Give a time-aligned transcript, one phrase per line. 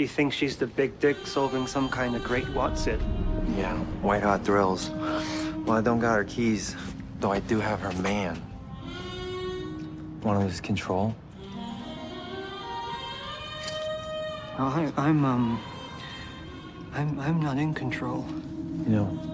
[0.00, 2.98] She thinks she's the big dick solving some kind of great what's it.
[3.54, 4.88] Yeah, white hot thrills.
[4.88, 6.74] Well, I don't got her keys,
[7.18, 8.42] though I do have her man.
[10.22, 11.14] Wanna lose control?
[14.56, 15.60] I, I'm, um,
[16.94, 18.24] I'm, I'm not in control.
[18.86, 19.29] You know.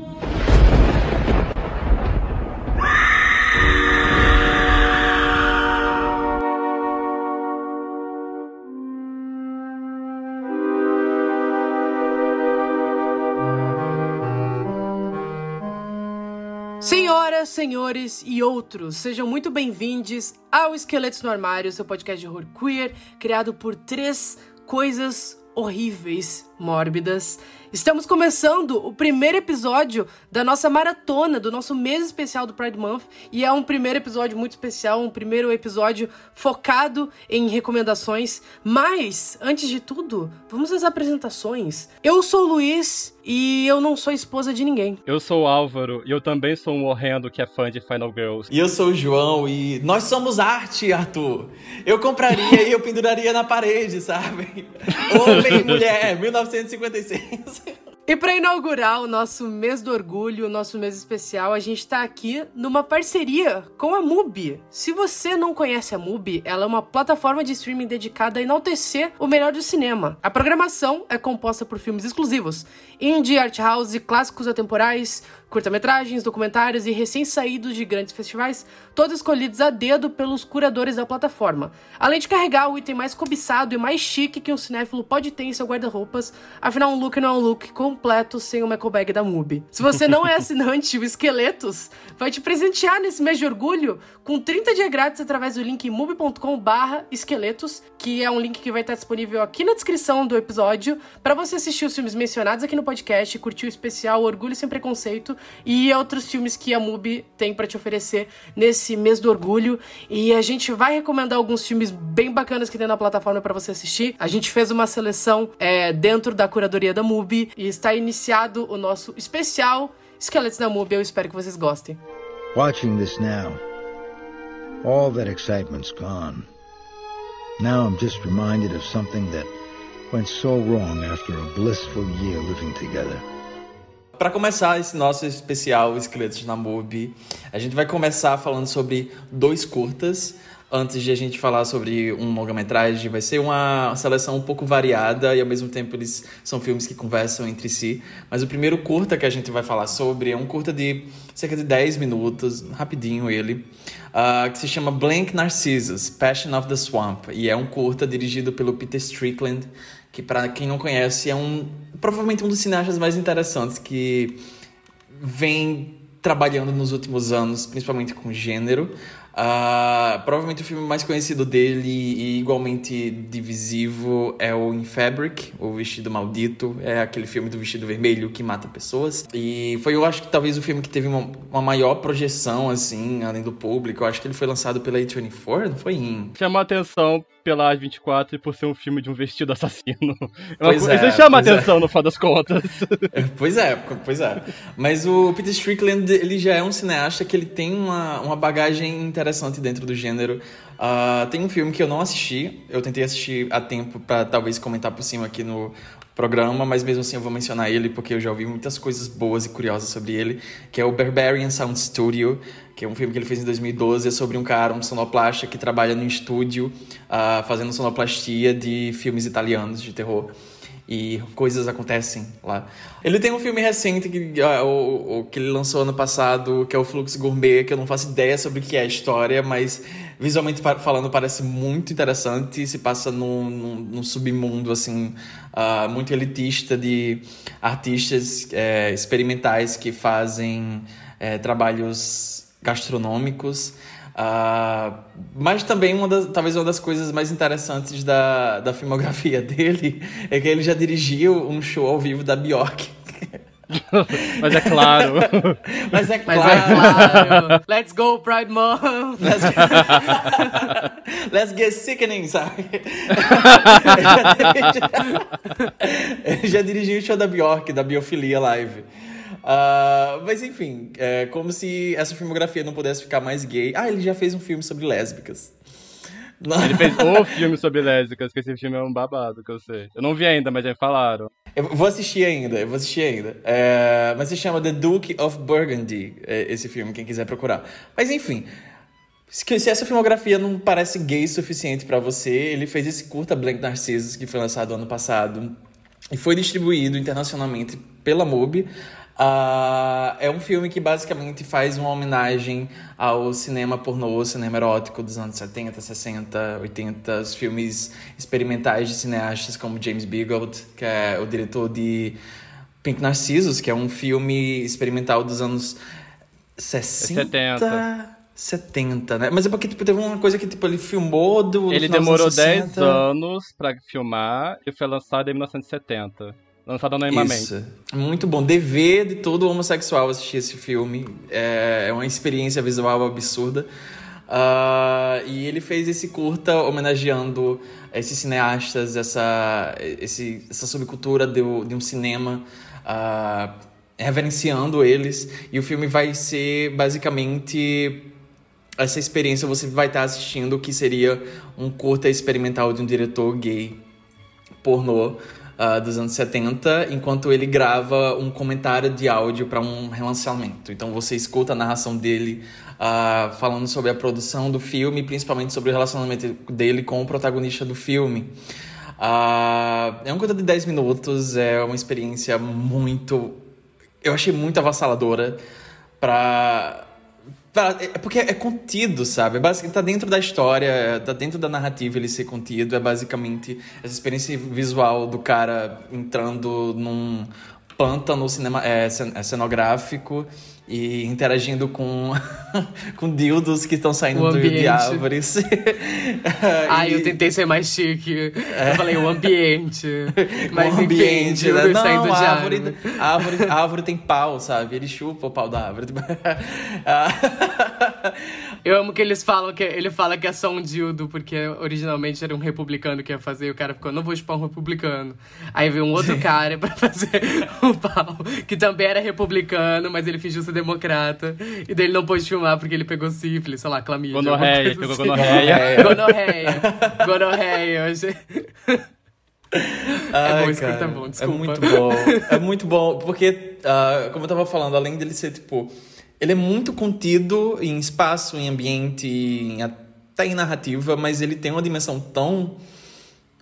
[17.56, 22.94] Senhores e outros, sejam muito bem-vindos ao Esqueletos no Armário, seu podcast de horror queer,
[23.18, 27.38] criado por três coisas horríveis, mórbidas.
[27.76, 33.02] Estamos começando o primeiro episódio da nossa maratona, do nosso mês especial do Pride Month,
[33.30, 38.40] e é um primeiro episódio muito especial, um primeiro episódio focado em recomendações.
[38.64, 41.90] Mas, antes de tudo, vamos às apresentações.
[42.02, 44.96] Eu sou o Luiz e eu não sou esposa de ninguém.
[45.04, 48.10] Eu sou o Álvaro e eu também sou um horrendo que é fã de Final
[48.10, 48.48] Girls.
[48.50, 51.50] E eu sou o João e nós somos arte, Arthur.
[51.84, 54.66] Eu compraria e eu penduraria na parede, sabe?
[55.20, 57.65] Homem e mulher, 1956.
[58.08, 62.04] E para inaugurar o nosso mês do orgulho, o nosso mês especial, a gente tá
[62.04, 64.62] aqui numa parceria com a MUBI.
[64.70, 69.10] Se você não conhece a MUBI, ela é uma plataforma de streaming dedicada a enaltecer
[69.18, 70.16] o melhor do cinema.
[70.22, 72.64] A programação é composta por filmes exclusivos,
[73.00, 79.70] indie, art house, clássicos atemporais, curta-metragens, documentários e recém-saídos de grandes festivais, todos escolhidos a
[79.70, 81.72] dedo pelos curadores da plataforma.
[81.98, 85.44] Além de carregar o item mais cobiçado e mais chique que um cinéfilo pode ter
[85.44, 89.12] em seu guarda-roupas, afinal um look não é um look completo sem o Michael Bag
[89.12, 89.62] da MUBI.
[89.70, 94.40] Se você não é assinante, o Esqueletos vai te presentear nesse mês de orgulho com
[94.40, 98.80] 30 dias grátis através do link mubi.com barra esqueletos, que é um link que vai
[98.80, 102.82] estar disponível aqui na descrição do episódio, para você assistir os filmes mencionados aqui no
[102.82, 107.66] podcast, curtir o especial Orgulho Sem Preconceito e outros filmes que a MUBI tem para
[107.66, 109.78] te oferecer nesse mês do orgulho.
[110.08, 113.70] E a gente vai recomendar alguns filmes bem bacanas que tem na plataforma para você
[113.70, 114.14] assistir.
[114.18, 118.76] A gente fez uma seleção é, dentro da curadoria da MUBI e está iniciado o
[118.76, 120.94] nosso especial Esqueletos da MUBI.
[120.94, 121.98] Eu espero que vocês gostem.
[122.56, 123.52] Watching this now,
[124.84, 126.44] all that excitement's gone.
[127.60, 129.46] Now I'm just reminded of something that
[130.12, 133.20] went so wrong after a blissful year living together.
[134.18, 137.14] Para começar esse nosso especial Esqueletos na MUBI,
[137.52, 140.36] a gente vai começar falando sobre dois curtas.
[140.72, 145.36] Antes de a gente falar sobre um longa-metragem, vai ser uma seleção um pouco variada
[145.36, 148.02] e ao mesmo tempo eles são filmes que conversam entre si.
[148.30, 151.54] Mas o primeiro curta que a gente vai falar sobre é um curta de cerca
[151.54, 153.64] de 10 minutos, rapidinho ele,
[154.14, 157.26] uh, que se chama Blank Narcissus, Passion of the Swamp.
[157.32, 159.68] E é um curta dirigido pelo Peter Strickland,
[160.16, 161.68] que para quem não conhece é um
[162.00, 164.38] provavelmente um dos cineastas mais interessantes que
[165.20, 168.94] vem trabalhando nos últimos anos, principalmente com gênero.
[169.34, 175.74] Uh, provavelmente o filme mais conhecido dele e igualmente divisivo é o In Fabric, O
[175.74, 176.74] Vestido Maldito.
[176.80, 179.28] É aquele filme do vestido vermelho que mata pessoas.
[179.34, 183.22] E foi, eu acho que talvez o filme que teve uma, uma maior projeção, assim,
[183.22, 184.02] além do público.
[184.02, 186.30] Eu acho que ele foi lançado pela A24, não foi em...
[186.38, 190.16] Chamou atenção pela A24 e por ser um filme de um vestido assassino.
[190.58, 191.40] Pois é, Isso chama é.
[191.40, 192.60] atenção no fim das contas.
[193.36, 194.42] Pois é, pois é.
[194.76, 199.02] Mas o Peter Strickland, ele já é um cineasta que ele tem uma, uma bagagem
[199.02, 200.40] interessante dentro do gênero.
[200.74, 204.58] Uh, tem um filme que eu não assisti, eu tentei assistir a tempo para talvez
[204.58, 205.72] comentar por cima aqui no
[206.16, 209.44] programa, mas mesmo assim eu vou mencionar ele porque eu já ouvi muitas coisas boas
[209.44, 210.40] e curiosas sobre ele,
[210.72, 212.40] que é o Barbarian Sound Studio,
[212.74, 215.46] que é um filme que ele fez em 2012, é sobre um cara, um sonoplasta
[215.46, 216.72] que trabalha no estúdio
[217.04, 220.30] uh, fazendo sonoplastia de filmes italianos de terror
[220.88, 222.66] e coisas acontecem lá.
[223.04, 226.74] Ele tem um filme recente que, uh, o, o, que ele lançou ano passado, que
[226.74, 229.42] é o Fluxo Gourmet, que eu não faço ideia sobre o que é a história,
[229.42, 229.82] mas
[230.18, 235.14] visualmente falando parece muito interessante, se passa num, num, num submundo assim
[235.52, 237.22] uh, muito elitista de
[237.60, 240.82] artistas é, experimentais que fazem
[241.20, 243.74] é, trabalhos gastronômicos.
[244.16, 244.96] Uh,
[245.34, 250.40] mas também uma das, talvez uma das coisas mais interessantes da, da filmografia dele é
[250.40, 252.95] que ele já dirigiu um show ao vivo da Bjork.
[254.40, 255.14] Mas é claro.
[255.90, 256.50] Mas é Mas claro.
[256.50, 257.64] é claro.
[257.68, 259.20] Let's go, Pride Month!
[259.20, 259.56] Let's get,
[261.32, 262.64] Let's get sickening, sabe?
[266.24, 268.84] Ele já dirigiu o show da Bjork, da Biofilia Live.
[269.42, 273.72] Uh, mas enfim, é como se essa filmografia não pudesse ficar mais gay.
[273.76, 275.55] Ah, ele já fez um filme sobre lésbicas.
[276.40, 279.88] Ele fez o filme sobre lésbicas, que esse filme é um babado, que eu sei.
[279.94, 281.30] Eu não vi ainda, mas já falaram.
[281.54, 283.36] Eu vou assistir ainda, eu vou assistir ainda.
[283.42, 287.64] É, mas se chama The Duke of Burgundy, é, esse filme, quem quiser procurar.
[287.96, 288.44] Mas enfim,
[289.28, 293.60] se essa filmografia não parece gay o suficiente para você, ele fez esse curta Blank
[293.60, 295.56] Narcissus, que foi lançado ano passado
[296.12, 298.68] e foi distribuído internacionalmente pela MUBI.
[299.18, 302.68] Uh, é um filme que basicamente faz uma homenagem
[302.98, 309.56] ao cinema pornô, cinema erótico dos anos 70, 60, 80, os filmes experimentais de cineastas
[309.56, 312.14] como James Bigelow, que é o diretor de
[312.82, 315.78] Pink Narcissus, que é um filme experimental dos anos
[316.58, 317.22] 60.
[317.22, 318.16] 70.
[318.34, 319.30] 70, né?
[319.32, 321.72] Mas é porque tipo, teve uma coisa que tipo, ele filmou do.
[321.72, 326.34] Ele demorou 10 anos pra filmar e foi lançado em 1970.
[326.66, 327.44] Lançado anonimamente.
[327.44, 327.64] Isso.
[327.94, 328.42] Muito bom.
[328.42, 331.06] Dever de todo homossexual assistir esse filme.
[331.30, 333.64] É, é uma experiência visual absurda.
[334.26, 337.60] Uh, e ele fez esse curta homenageando
[337.94, 342.42] esses cineastas, essa, esse, essa subcultura de, de um cinema,
[342.84, 343.54] uh,
[343.96, 345.28] reverenciando eles.
[345.52, 348.02] E o filme vai ser basicamente
[348.76, 349.46] essa experiência.
[349.46, 351.22] Você vai estar assistindo o que seria
[351.56, 353.86] um curta experimental de um diretor gay
[354.64, 355.16] pornô
[355.58, 360.70] uh, dos anos 70, enquanto ele grava um comentário de áudio para um relançamento.
[360.70, 362.44] Então você escuta a narração dele
[362.74, 367.64] uh, falando sobre a produção do filme, principalmente sobre o relacionamento dele com o protagonista
[367.64, 368.30] do filme.
[368.98, 373.34] Uh, é um conta de 10 minutos, é uma experiência muito.
[374.02, 375.36] Eu achei muito avassaladora
[376.00, 376.85] para
[377.58, 379.38] é porque é contido, sabe?
[379.38, 382.76] É basicamente, tá dentro da história, tá dentro da narrativa ele ser contido.
[382.76, 387.26] É basicamente essa experiência visual do cara entrando num
[387.76, 390.26] pântano cinema, é, é cenográfico
[390.68, 392.12] e interagindo com,
[392.96, 395.36] com dildos que estão saindo do, de árvores.
[396.68, 396.92] ah, e...
[396.92, 398.32] eu tentei ser mais chique.
[398.56, 398.72] É.
[398.72, 399.86] Eu falei o ambiente.
[400.52, 401.66] Mas o ambiente, enfim, né?
[401.68, 404.74] Não, saindo a árvore, de a árvore, a árvore tem pau, sabe?
[404.74, 405.86] Ele chupa o pau da árvore.
[408.66, 412.24] Eu amo que eles falam que ele fala que é só um dildo, porque originalmente
[412.24, 415.14] era um republicano que ia fazer, e o cara ficou, não vou chupar um republicano.
[415.54, 417.22] Aí veio um outro cara pra fazer
[417.62, 421.36] o pau, que também era republicano, mas ele fingiu ser democrata.
[421.68, 424.14] E daí ele não pôde filmar porque ele pegou sífilis, sei lá, clamídia.
[424.16, 425.02] Gonorreia, pegou assim.
[425.04, 425.76] gonorreia.
[425.86, 426.62] gonorreia.
[427.06, 427.84] Gonorreia.
[430.12, 431.34] Ai, é bom, cara, é bom, desculpa.
[431.34, 431.92] É muito bom.
[432.30, 435.70] É muito bom, porque, uh, como eu tava falando, além dele ser, tipo...
[436.20, 441.52] Ele é muito contido em espaço, em ambiente, em, até em narrativa, mas ele tem
[441.52, 442.56] uma dimensão tão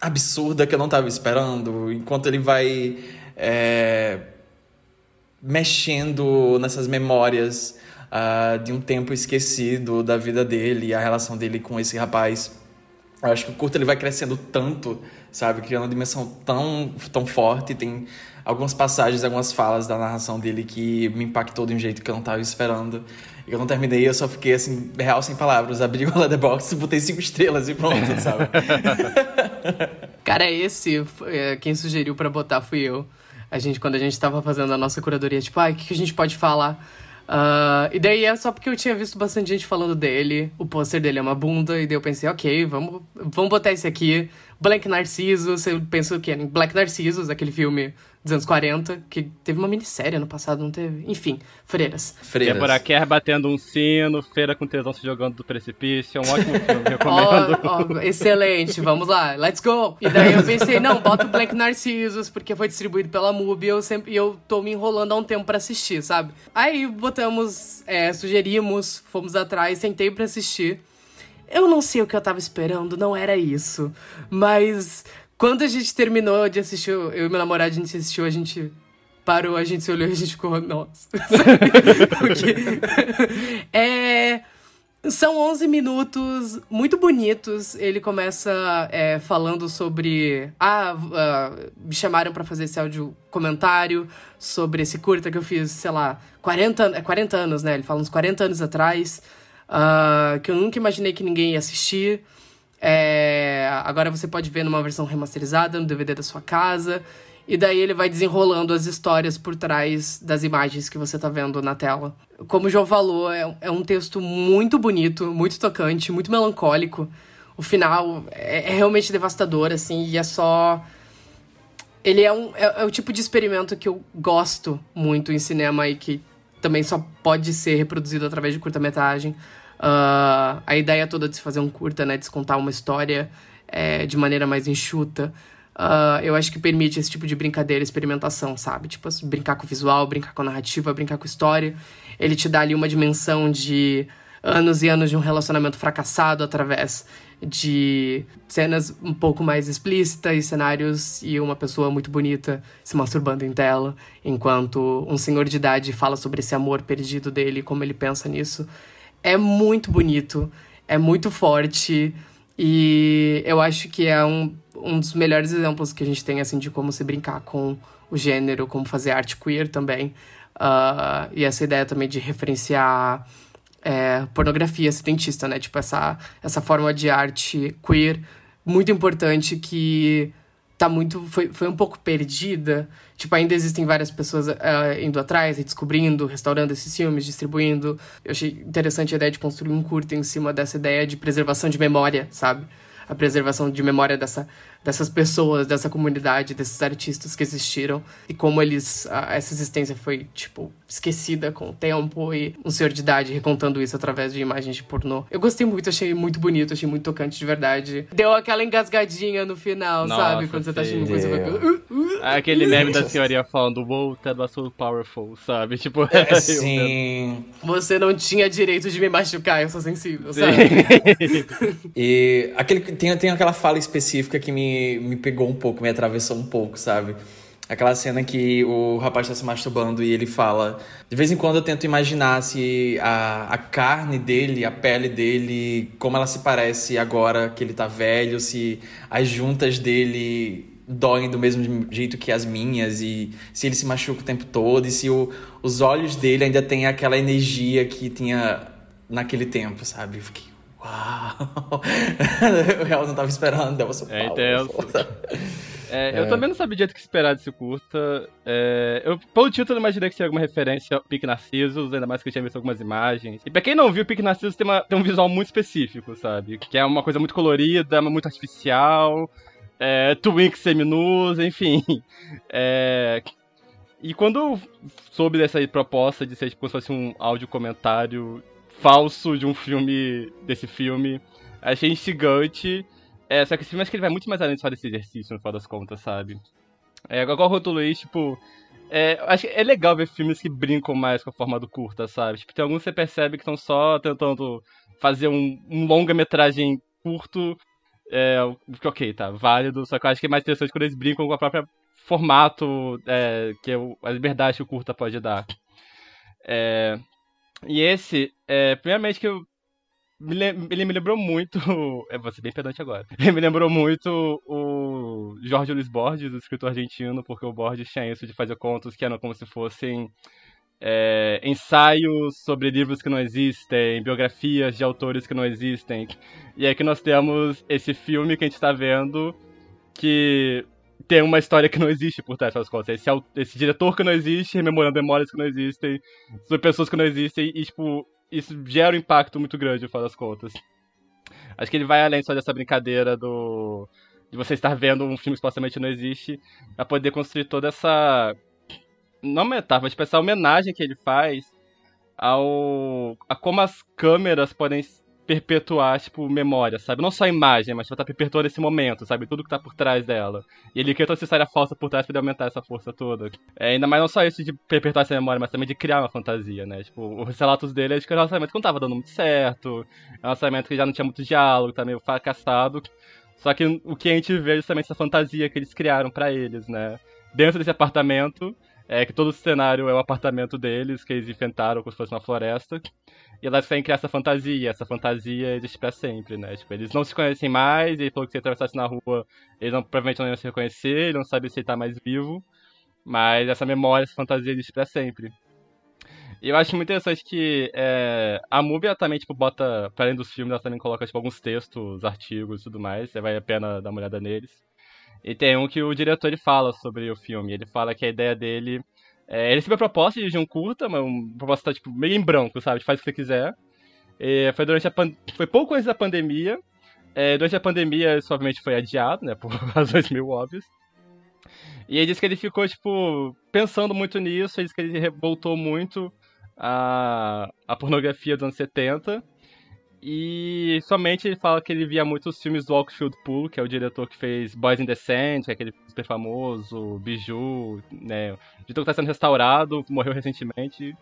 [0.00, 1.92] absurda que eu não tava esperando.
[1.92, 2.98] Enquanto ele vai...
[3.36, 4.20] É,
[5.44, 7.78] mexendo nessas memórias
[8.10, 12.52] uh, de um tempo esquecido da vida dele e a relação dele com esse rapaz.
[13.22, 15.00] Eu acho que o curto ele vai crescendo tanto,
[15.30, 15.60] sabe?
[15.60, 17.74] Criando uma dimensão tão, tão forte.
[17.74, 18.06] Tem
[18.44, 22.14] algumas passagens, algumas falas da narração dele que me impactou de um jeito que eu
[22.14, 23.04] não estava esperando.
[23.46, 25.80] E eu não terminei, eu só fiquei assim, real sem palavras.
[25.80, 28.48] Abri o Letterboxd, botei cinco estrelas e pronto, sabe?
[30.24, 33.06] Cara, esse, é, quem sugeriu para botar fui eu
[33.54, 35.86] a gente, quando a gente tava fazendo a nossa curadoria, tipo, ai, ah, o que,
[35.86, 36.72] que a gente pode falar?
[37.28, 41.00] Uh, e daí é só porque eu tinha visto bastante gente falando dele, o pôster
[41.00, 44.28] dele é uma bunda, e daí eu pensei, ok, vamos, vamos botar esse aqui.
[44.60, 46.32] Black Narcissus, você pensa o quê?
[46.32, 50.70] Em Black Narcissus, aquele filme dos anos 40, que teve uma minissérie ano passado, não
[50.70, 51.04] teve?
[51.06, 52.16] Enfim, Freiras.
[52.22, 52.54] Freiras.
[52.54, 56.58] Débora Kerr batendo um sino, Feira com tesão se jogando do precipício, é um ótimo
[56.58, 57.60] filme, recomendo.
[57.62, 59.98] Oh, oh, excelente, vamos lá, let's go!
[60.00, 63.68] E daí eu pensei, não, bota o Black Narcissus, porque foi distribuído pela MUBI e
[63.68, 66.32] eu, sempre, eu tô me enrolando há um tempo para assistir, sabe?
[66.54, 70.80] Aí botamos, é, sugerimos, fomos atrás, sentei para assistir.
[71.54, 73.92] Eu não sei o que eu tava esperando, não era isso.
[74.28, 75.04] Mas
[75.38, 78.72] quando a gente terminou de assistir, eu e meu namorado, a gente assistiu, a gente
[79.24, 81.08] parou, a gente se olhou e a gente ficou, nossa.
[83.72, 84.40] é,
[85.08, 87.76] são 11 minutos muito bonitos.
[87.76, 90.52] Ele começa é, falando sobre.
[90.58, 94.08] Ah, uh, me chamaram para fazer esse áudio comentário
[94.40, 97.74] sobre esse curta que eu fiz, sei lá, 40, 40 anos, né?
[97.74, 99.22] Ele fala uns 40 anos atrás.
[99.74, 102.22] Uh, que eu nunca imaginei que ninguém ia assistir.
[102.80, 107.02] É, agora você pode ver numa versão remasterizada no DVD da sua casa.
[107.46, 111.60] E daí ele vai desenrolando as histórias por trás das imagens que você tá vendo
[111.60, 112.14] na tela.
[112.46, 117.08] Como o João falou, é, é um texto muito bonito, muito tocante, muito melancólico.
[117.56, 120.84] O final é, é realmente devastador, assim, e é só.
[122.02, 125.88] Ele é, um, é, é o tipo de experimento que eu gosto muito em cinema
[125.88, 126.22] e que
[126.60, 129.34] também só pode ser reproduzido através de curta-metragem.
[129.84, 132.16] Uh, a ideia toda de se fazer um curta, né?
[132.16, 133.30] De se contar uma história
[133.68, 135.30] é, de maneira mais enxuta.
[135.76, 138.88] Uh, eu acho que permite esse tipo de brincadeira, experimentação, sabe?
[138.88, 141.76] Tipo, brincar com o visual, brincar com a narrativa, brincar com a história.
[142.18, 144.06] Ele te dá ali uma dimensão de
[144.42, 147.04] anos e anos de um relacionamento fracassado através
[147.42, 153.44] de cenas um pouco mais explícitas e cenários e uma pessoa muito bonita se masturbando
[153.44, 157.92] em tela, enquanto um senhor de idade fala sobre esse amor perdido dele, como ele
[157.92, 158.66] pensa nisso.
[159.24, 160.52] É muito bonito,
[160.86, 162.14] é muito forte
[162.58, 166.58] e eu acho que é um, um dos melhores exemplos que a gente tem assim
[166.58, 167.74] de como se brincar com
[168.10, 170.08] o gênero, como fazer arte queer também.
[170.56, 173.26] Uh, e essa ideia também de referenciar
[173.80, 175.58] é, pornografia sedentista, né?
[175.58, 178.20] Tipo, essa, essa forma de arte queer
[178.64, 180.34] muito importante que
[180.76, 181.24] tá muito.
[181.26, 182.88] Foi, foi um pouco perdida.
[183.16, 184.54] Tipo, ainda existem várias pessoas uh,
[185.00, 187.98] indo atrás e descobrindo, restaurando esses filmes, distribuindo.
[188.24, 191.70] Eu achei interessante a ideia de construir um curto em cima dessa ideia de preservação
[191.70, 192.66] de memória, sabe?
[193.08, 194.48] A preservação de memória dessa
[194.84, 200.70] dessas pessoas, dessa comunidade, desses artistas que existiram e como eles essa existência foi tipo
[200.86, 204.82] esquecida com o tempo e um senhor de idade recontando isso através de imagens de
[204.82, 205.24] pornô.
[205.30, 208.06] Eu gostei muito, achei muito bonito, achei muito tocante de verdade.
[208.12, 210.48] Deu aquela engasgadinha no final, Nossa, sabe?
[210.48, 211.50] Quando você tá assistindo coisa vai...
[211.50, 215.78] Uh, uh, Aquele meme da senhoria falando "Wow, Ted Lasso powerful", sabe?
[215.78, 217.44] Tipo, é, sim.
[217.62, 220.56] Você não tinha direito de me machucar, eu sou sensível, sabe?
[221.96, 226.36] e aquele tem tem aquela fala específica que me me, pegou um pouco, me atravessou
[226.36, 227.14] um pouco, sabe?
[227.68, 230.78] Aquela cena que o rapaz está se masturbando e ele fala.
[231.08, 235.90] De vez em quando eu tento imaginar se a, a carne dele, a pele dele,
[235.98, 241.38] como ela se parece agora que ele tá velho, se as juntas dele doem do
[241.38, 245.08] mesmo jeito que as minhas e se ele se machuca o tempo todo e se
[245.08, 245.30] o,
[245.62, 248.68] os olhos dele ainda têm aquela energia que tinha
[249.08, 250.20] naquele tempo, sabe?
[250.20, 250.53] Fiquei,
[250.84, 251.80] Uau!
[252.78, 254.72] eu realmente não tava esperando, deu uma É intenso.
[255.90, 256.20] É, é.
[256.20, 258.28] Eu também não sabia direito o que esperar desse curta.
[258.44, 262.22] É, eu, pelo título, eu imaginei que seria alguma referência ao Pique Narcisos, ainda mais
[262.22, 263.40] que eu tinha visto algumas imagens.
[263.46, 266.14] E pra quem não viu, o Pique Narcisos tem, uma, tem um visual muito específico,
[266.14, 266.58] sabe?
[266.58, 269.30] Que é uma coisa muito colorida, muito artificial,
[269.80, 271.82] é, twinks seminus, enfim.
[272.50, 273.22] É,
[274.02, 274.60] e quando
[275.10, 278.42] soube dessa proposta de ser tipo, como se fosse um áudio comentário
[278.84, 281.18] falso de um filme, desse filme.
[281.62, 282.84] Achei instigante.
[283.30, 285.32] É, só que esse filme acho que ele vai muito mais além só desse exercício,
[285.32, 286.38] no final das contas, sabe?
[287.08, 288.38] É, igual o Luiz, tipo.
[288.90, 292.06] É, acho que é legal ver filmes que brincam mais com a forma do curta,
[292.06, 292.38] sabe?
[292.38, 294.62] Tipo, tem alguns que você percebe que estão só tentando
[295.00, 297.56] fazer um, um longa-metragem curto.
[298.12, 298.36] É,
[298.84, 299.86] ok, tá, válido.
[299.86, 301.66] Só que eu acho que é mais interessante quando eles brincam com o próprio
[302.04, 305.46] formato é, que é a liberdade que o curta pode dar.
[306.46, 306.98] É,
[307.68, 309.44] e esse, é, primeiramente que eu
[310.30, 311.58] ele me lembrou muito.
[312.10, 313.04] É, vou ser bem pedante agora.
[313.18, 314.08] Ele me lembrou muito
[314.46, 318.94] o Jorge Luiz Borges, o escritor argentino, porque o Borges tinha isso de fazer contos
[318.94, 320.10] que eram como se fossem
[320.80, 326.06] é, ensaios sobre livros que não existem, biografias de autores que não existem.
[326.56, 329.34] E aqui nós temos esse filme que a gente está vendo,
[329.94, 330.64] que
[331.06, 332.88] tem uma história que não existe por trás das coisas.
[332.88, 336.00] Esse, esse diretor que não existe, rememorando memórias que não existem,
[336.44, 340.02] sobre pessoas que não existem, e, tipo, isso gera um impacto muito grande, no final
[340.02, 340.52] das contas.
[341.56, 343.88] Acho que ele vai além só dessa brincadeira do.
[344.30, 346.40] de você estar vendo um filme que supostamente não existe,
[346.76, 348.34] pra poder construir toda essa.
[349.22, 351.44] Não metáfora, mas tipo, essa homenagem que ele faz
[352.16, 353.16] ao.
[353.28, 354.82] a como as câmeras podem
[355.26, 357.02] perpetuar, tipo, memória, sabe?
[357.02, 359.26] Não só a imagem, mas tipo, tá perpetuando esse momento, sabe?
[359.26, 360.42] Tudo que tá por trás dela.
[360.74, 363.30] E ele cria toda essa história falsa por trás pra aumentar essa força toda.
[363.58, 366.08] É, ainda mais não só isso de perpetuar essa memória, mas também de criar uma
[366.08, 366.82] fantasia, né?
[366.82, 370.18] Tipo, os relatos dele é de que o relacionamento não tava dando muito certo, é
[370.18, 372.82] um relacionamento que já não tinha muito diálogo, tá meio fracassado.
[373.36, 376.32] Só que o que a gente vê é justamente essa fantasia que eles criaram para
[376.32, 376.98] eles, né?
[377.34, 378.54] Dentro desse apartamento,
[378.88, 382.12] é que todo o cenário é o apartamento deles, que eles inventaram como se fosse
[382.12, 382.80] uma floresta.
[383.42, 384.70] E elas têm que criar essa fantasia.
[384.70, 386.56] Essa fantasia existe pra sempre, né?
[386.56, 389.26] Tipo, eles não se conhecem mais, ele falou que se atravessasse na rua,
[389.60, 392.44] eles não, provavelmente não iam se reconhecer, ele não sabe se ele tá mais vivo.
[393.04, 395.30] Mas essa memória, essa fantasia existe pra sempre.
[396.42, 400.30] E eu acho muito interessante que é, a MUBI ela também, tipo, bota, além dos
[400.30, 403.10] filmes, ela também coloca, tipo, alguns textos, artigos e tudo mais.
[403.10, 404.50] Você vai a pena dar uma olhada neles.
[405.24, 407.54] E tem um que o diretor ele fala sobre o filme.
[407.54, 408.84] Ele fala que a ideia dele
[409.26, 412.60] é, ele recebeu a proposta de um curta, mas uma proposta tipo, meio em branco,
[412.60, 412.84] sabe?
[412.84, 413.54] Faz o que você quiser.
[414.20, 415.12] E foi durante a pan...
[415.34, 416.58] foi pouco antes da pandemia.
[417.14, 419.34] É, durante a pandemia, isso obviamente foi adiado, né?
[419.40, 420.64] Por razões meio óbvias.
[421.88, 424.60] E ele disse que ele ficou, tipo, pensando muito nisso.
[424.60, 426.12] Ele disse que ele voltou muito
[426.56, 429.22] à, à pornografia dos anos 70.
[430.06, 433.66] E somente ele fala que ele via muitos filmes do Oakfield Pool, que é o
[433.66, 438.34] diretor que fez Boys in the Sand, que é aquele super famoso, Biju, né?
[438.34, 440.94] O diretor que está sendo restaurado, morreu recentemente,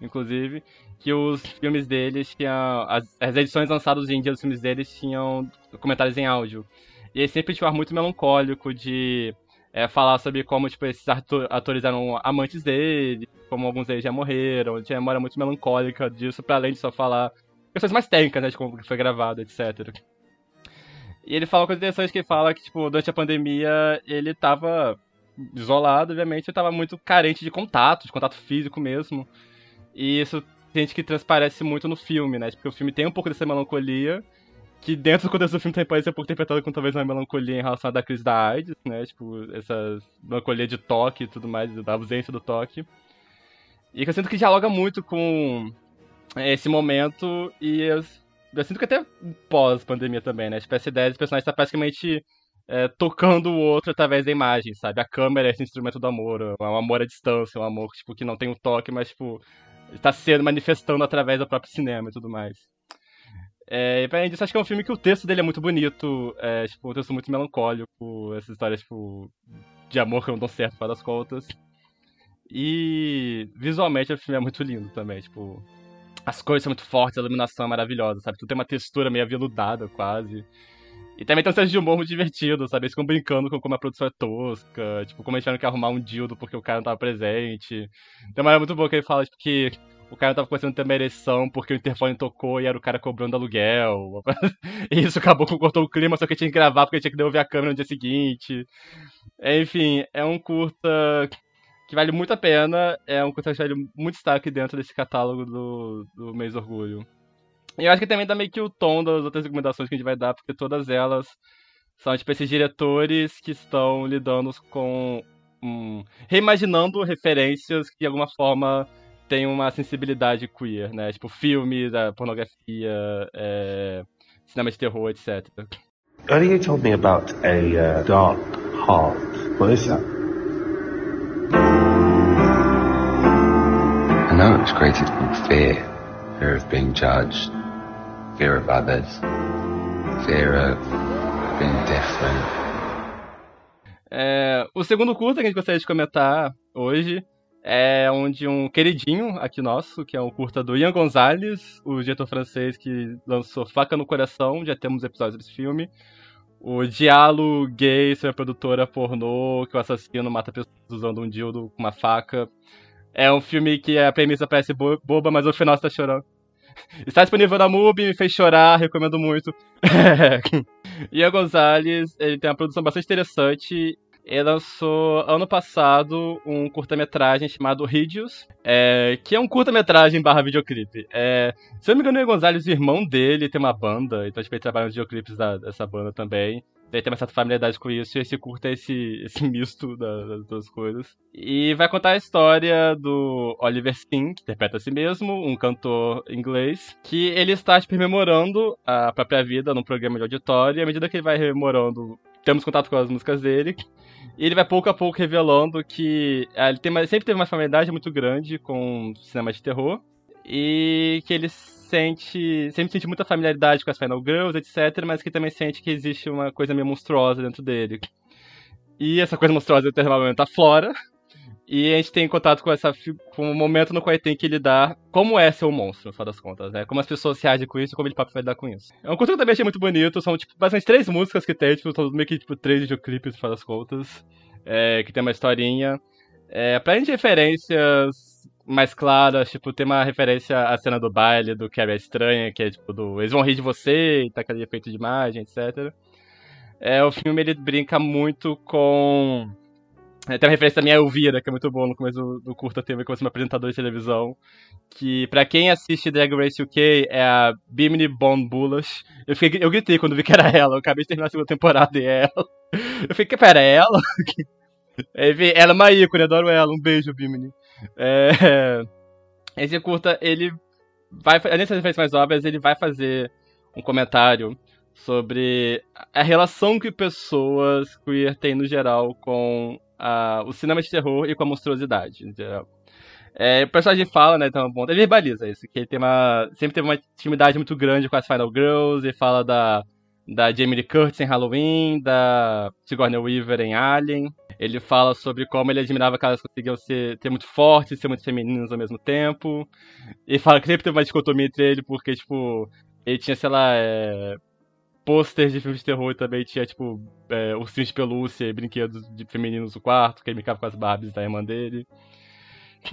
[0.00, 0.60] inclusive.
[0.98, 2.84] Que os filmes deles tinham.
[2.88, 5.48] As, as edições lançadas em dia dos filmes deles tinham
[5.78, 6.66] comentários em áudio.
[7.14, 9.32] E ele sempre tinha um ar muito melancólico de
[9.72, 14.82] é, falar sobre como tipo, esses atores eram amantes dele, como alguns deles já morreram,
[14.82, 17.30] tinha memória muito melancólica disso, para além de só falar
[17.72, 19.94] questões mais técnicas, né, de como foi gravado, etc.
[21.26, 24.98] E ele fala coisas interessantes que ele fala que, tipo, durante a pandemia ele tava
[25.54, 29.26] isolado, obviamente, ele tava muito carente de contato, de contato físico mesmo.
[29.94, 30.42] E isso
[30.74, 32.50] gente que transparece muito no filme, né?
[32.50, 34.22] Porque o filme tem um pouco dessa melancolia,
[34.80, 37.04] que dentro do contexto do filme também pode ser um pouco interpretado como talvez uma
[37.04, 39.04] melancolia em relação à crise da AIDS, né?
[39.06, 42.84] Tipo, essa melancolia de toque e tudo mais, da ausência do toque.
[43.92, 45.72] E que eu sinto que dialoga muito com
[46.36, 48.04] esse momento e eu,
[48.54, 49.04] eu sinto que até
[49.48, 50.60] pós-pandemia também, né?
[50.60, 52.22] Tipo, essa ideia de personagem tá praticamente
[52.68, 55.00] é, tocando o outro através da imagem, sabe?
[55.00, 58.14] A câmera é esse instrumento do amor, é um amor à distância, um amor tipo,
[58.14, 59.40] que não tem o um toque, mas tipo,
[59.92, 62.56] está sendo manifestando através do próprio cinema e tudo mais.
[63.70, 65.60] É, e além disso, acho que é um filme que o texto dele é muito
[65.60, 69.30] bonito, é, tipo, um texto muito melancólico, essas histórias, tipo,
[69.90, 71.46] de amor que não dão certo para as contas.
[72.50, 75.62] E visualmente o filme é muito lindo também, tipo,
[76.28, 78.36] as cores são muito fortes, a iluminação é maravilhosa, sabe?
[78.36, 80.44] Tudo tem uma textura meio aveludada, quase.
[81.16, 82.84] E também tem um senso de humor muito divertido, sabe?
[82.84, 85.88] Eles ficam brincando com como a produção é tosca, tipo, como eles tiveram que arrumar
[85.88, 87.88] um dildo porque o cara não tava presente.
[88.34, 89.72] Tem uma muito boa que ele fala, tipo, que
[90.10, 92.80] o cara tava começando a ter uma ereção porque o interfone tocou e era o
[92.80, 94.22] cara cobrando aluguel.
[94.92, 97.16] e isso acabou com cortou o clima, só que tinha que gravar porque tinha que
[97.16, 98.66] devolver a câmera no dia seguinte.
[99.42, 101.28] Enfim, é um curta
[101.88, 102.98] que vale muito a pena.
[103.06, 107.04] É um curta que vale muito destaque dentro desse catálogo do, do Mês Orgulho.
[107.78, 109.98] E eu acho que também dá meio que o tom das outras recomendações que a
[109.98, 111.26] gente vai dar, porque todas elas
[111.96, 115.22] são, tipo, esses diretores que estão lidando com.
[115.60, 118.86] Um, reimaginando referências que de alguma forma
[119.28, 121.12] têm uma sensibilidade queer, né?
[121.12, 124.04] Tipo, filmes, pornografia, é,
[124.46, 125.48] cinema de terror, etc.
[126.28, 128.38] Earlier you told me about a uh, dark
[128.86, 129.18] heart.
[129.58, 130.17] What is that?
[134.38, 135.74] Know created from fear.
[136.38, 137.50] Fear of being judged,
[138.36, 139.18] fear of others,
[140.24, 140.78] fear of
[141.58, 142.46] being different.
[144.08, 147.24] É, o segundo curta que a gente gostaria de comentar hoje
[147.64, 152.28] é onde um queridinho aqui nosso, que é um curta do Ian Gonzalez, o diretor
[152.28, 155.90] francês que lançou Faca no Coração, já temos episódios desse filme.
[156.60, 161.72] O diálogo gay sobre a produtora pornô, que o assassino mata pessoas usando um dildo
[161.76, 162.48] com uma faca.
[163.14, 166.24] É um filme que a premissa parece boba, mas no final você tá chorando.
[167.06, 169.54] Está disponível na MUBI, me fez chorar, recomendo muito.
[171.12, 173.98] Ian Gonzalez, ele tem uma produção bastante interessante.
[174.24, 181.06] Ele lançou ano passado um curta-metragem chamado Ridius, é, que é um curta-metragem barra videoclipe.
[181.10, 184.28] É, se eu não me engano, o Ian Gonzalez, o irmão dele, tem uma banda,
[184.28, 186.62] então tipo, ele trabalha nos videoclipes da, dessa banda também.
[186.90, 190.46] Daí tem uma certa familiaridade com isso, e esse curta é esse, esse misto das
[190.46, 191.16] duas coisas.
[191.34, 196.24] E vai contar a história do Oliver Sim, que interpreta a si mesmo, um cantor
[196.28, 200.86] inglês, que ele está tipo, rememorando a própria vida num programa de auditório, e à
[200.86, 203.76] medida que ele vai rememorando, temos contato com as músicas dele,
[204.38, 207.90] e ele vai pouco a pouco revelando que ah, ele tem, sempre teve uma familiaridade
[207.90, 210.00] muito grande com cinema de terror,
[210.44, 211.48] e que ele
[211.88, 212.70] sente.
[212.72, 216.30] Sempre sente muita familiaridade com as Final Girls, etc., mas que também sente que existe
[216.30, 218.00] uma coisa meio monstruosa dentro dele.
[218.98, 220.92] E essa coisa monstruosa é momento a Flora.
[221.70, 222.94] E a gente tem contato com essa
[223.36, 226.12] com o momento no qual ele tem que lidar como é ser um monstro, no
[226.14, 226.86] final das contas, né?
[226.86, 228.90] Como as pessoas reagem com isso e como ele próprio vai lidar com isso.
[229.04, 231.54] É um conteúdo que eu também achei muito bonito, são tipo, basicamente três músicas que
[231.54, 234.24] tem, tipo, são meio que tipo, três videoclipes, no final das contas.
[234.64, 236.00] É, que tem uma historinha.
[236.48, 238.27] É, pra gente referências
[238.68, 242.70] mais claras, tipo, tem uma referência à cena do baile do Carrie Estranha, que é
[242.70, 245.92] tipo do Eles vão rir de você, e tá aquele efeito de imagem, etc.
[246.80, 249.50] É, o filme ele brinca muito com.
[250.28, 252.82] É, tem uma referência da minha Elvira, que é muito bom no começo do, curta
[252.82, 254.36] tema, que é uma apresentadora de televisão.
[254.90, 259.02] Que, pra quem assiste Drag Race UK, é a Bimini Bon Bullish.
[259.26, 260.74] Eu, fiquei, eu gritei quando vi que era ela.
[260.74, 262.46] Eu acabei de terminar a segunda temporada e é ela.
[263.08, 264.00] Eu fiquei, pera, é ela?
[265.14, 266.70] ela é uma ícone, adoro ela.
[266.70, 267.50] Um beijo, Bimini.
[267.96, 268.84] É,
[269.56, 270.52] esse curta, ele
[271.10, 271.38] vai.
[271.56, 273.30] Nessas referências mais óbvias, ele vai fazer
[273.76, 274.58] um comentário
[274.94, 281.28] sobre a relação que pessoas queer têm no geral com a, o cinema de terror
[281.28, 282.68] e com a monstruosidade em geral.
[283.34, 286.88] É, o personagem fala, né, então, ele verbaliza isso, que ele tem uma, sempre teve
[286.88, 289.84] uma intimidade muito grande com as Final Girls, ele fala da,
[290.28, 295.80] da Jamie Curtis em Halloween, da Sigourney Weaver em Alien, ele fala sobre como ele
[295.80, 299.66] admirava que elas conseguiam ser, ser muito fortes e ser muito femininas ao mesmo tempo,
[300.26, 302.70] ele fala que sempre teve uma dicotomia entre ele, porque, tipo,
[303.06, 304.36] ele tinha, sei lá, é,
[305.02, 309.08] pôster de filmes de terror e também tinha, tipo, é, ursinhos de pelúcia e brinquedos
[309.16, 311.86] de femininos no quarto, que ele brincava com as Barbies da irmã dele.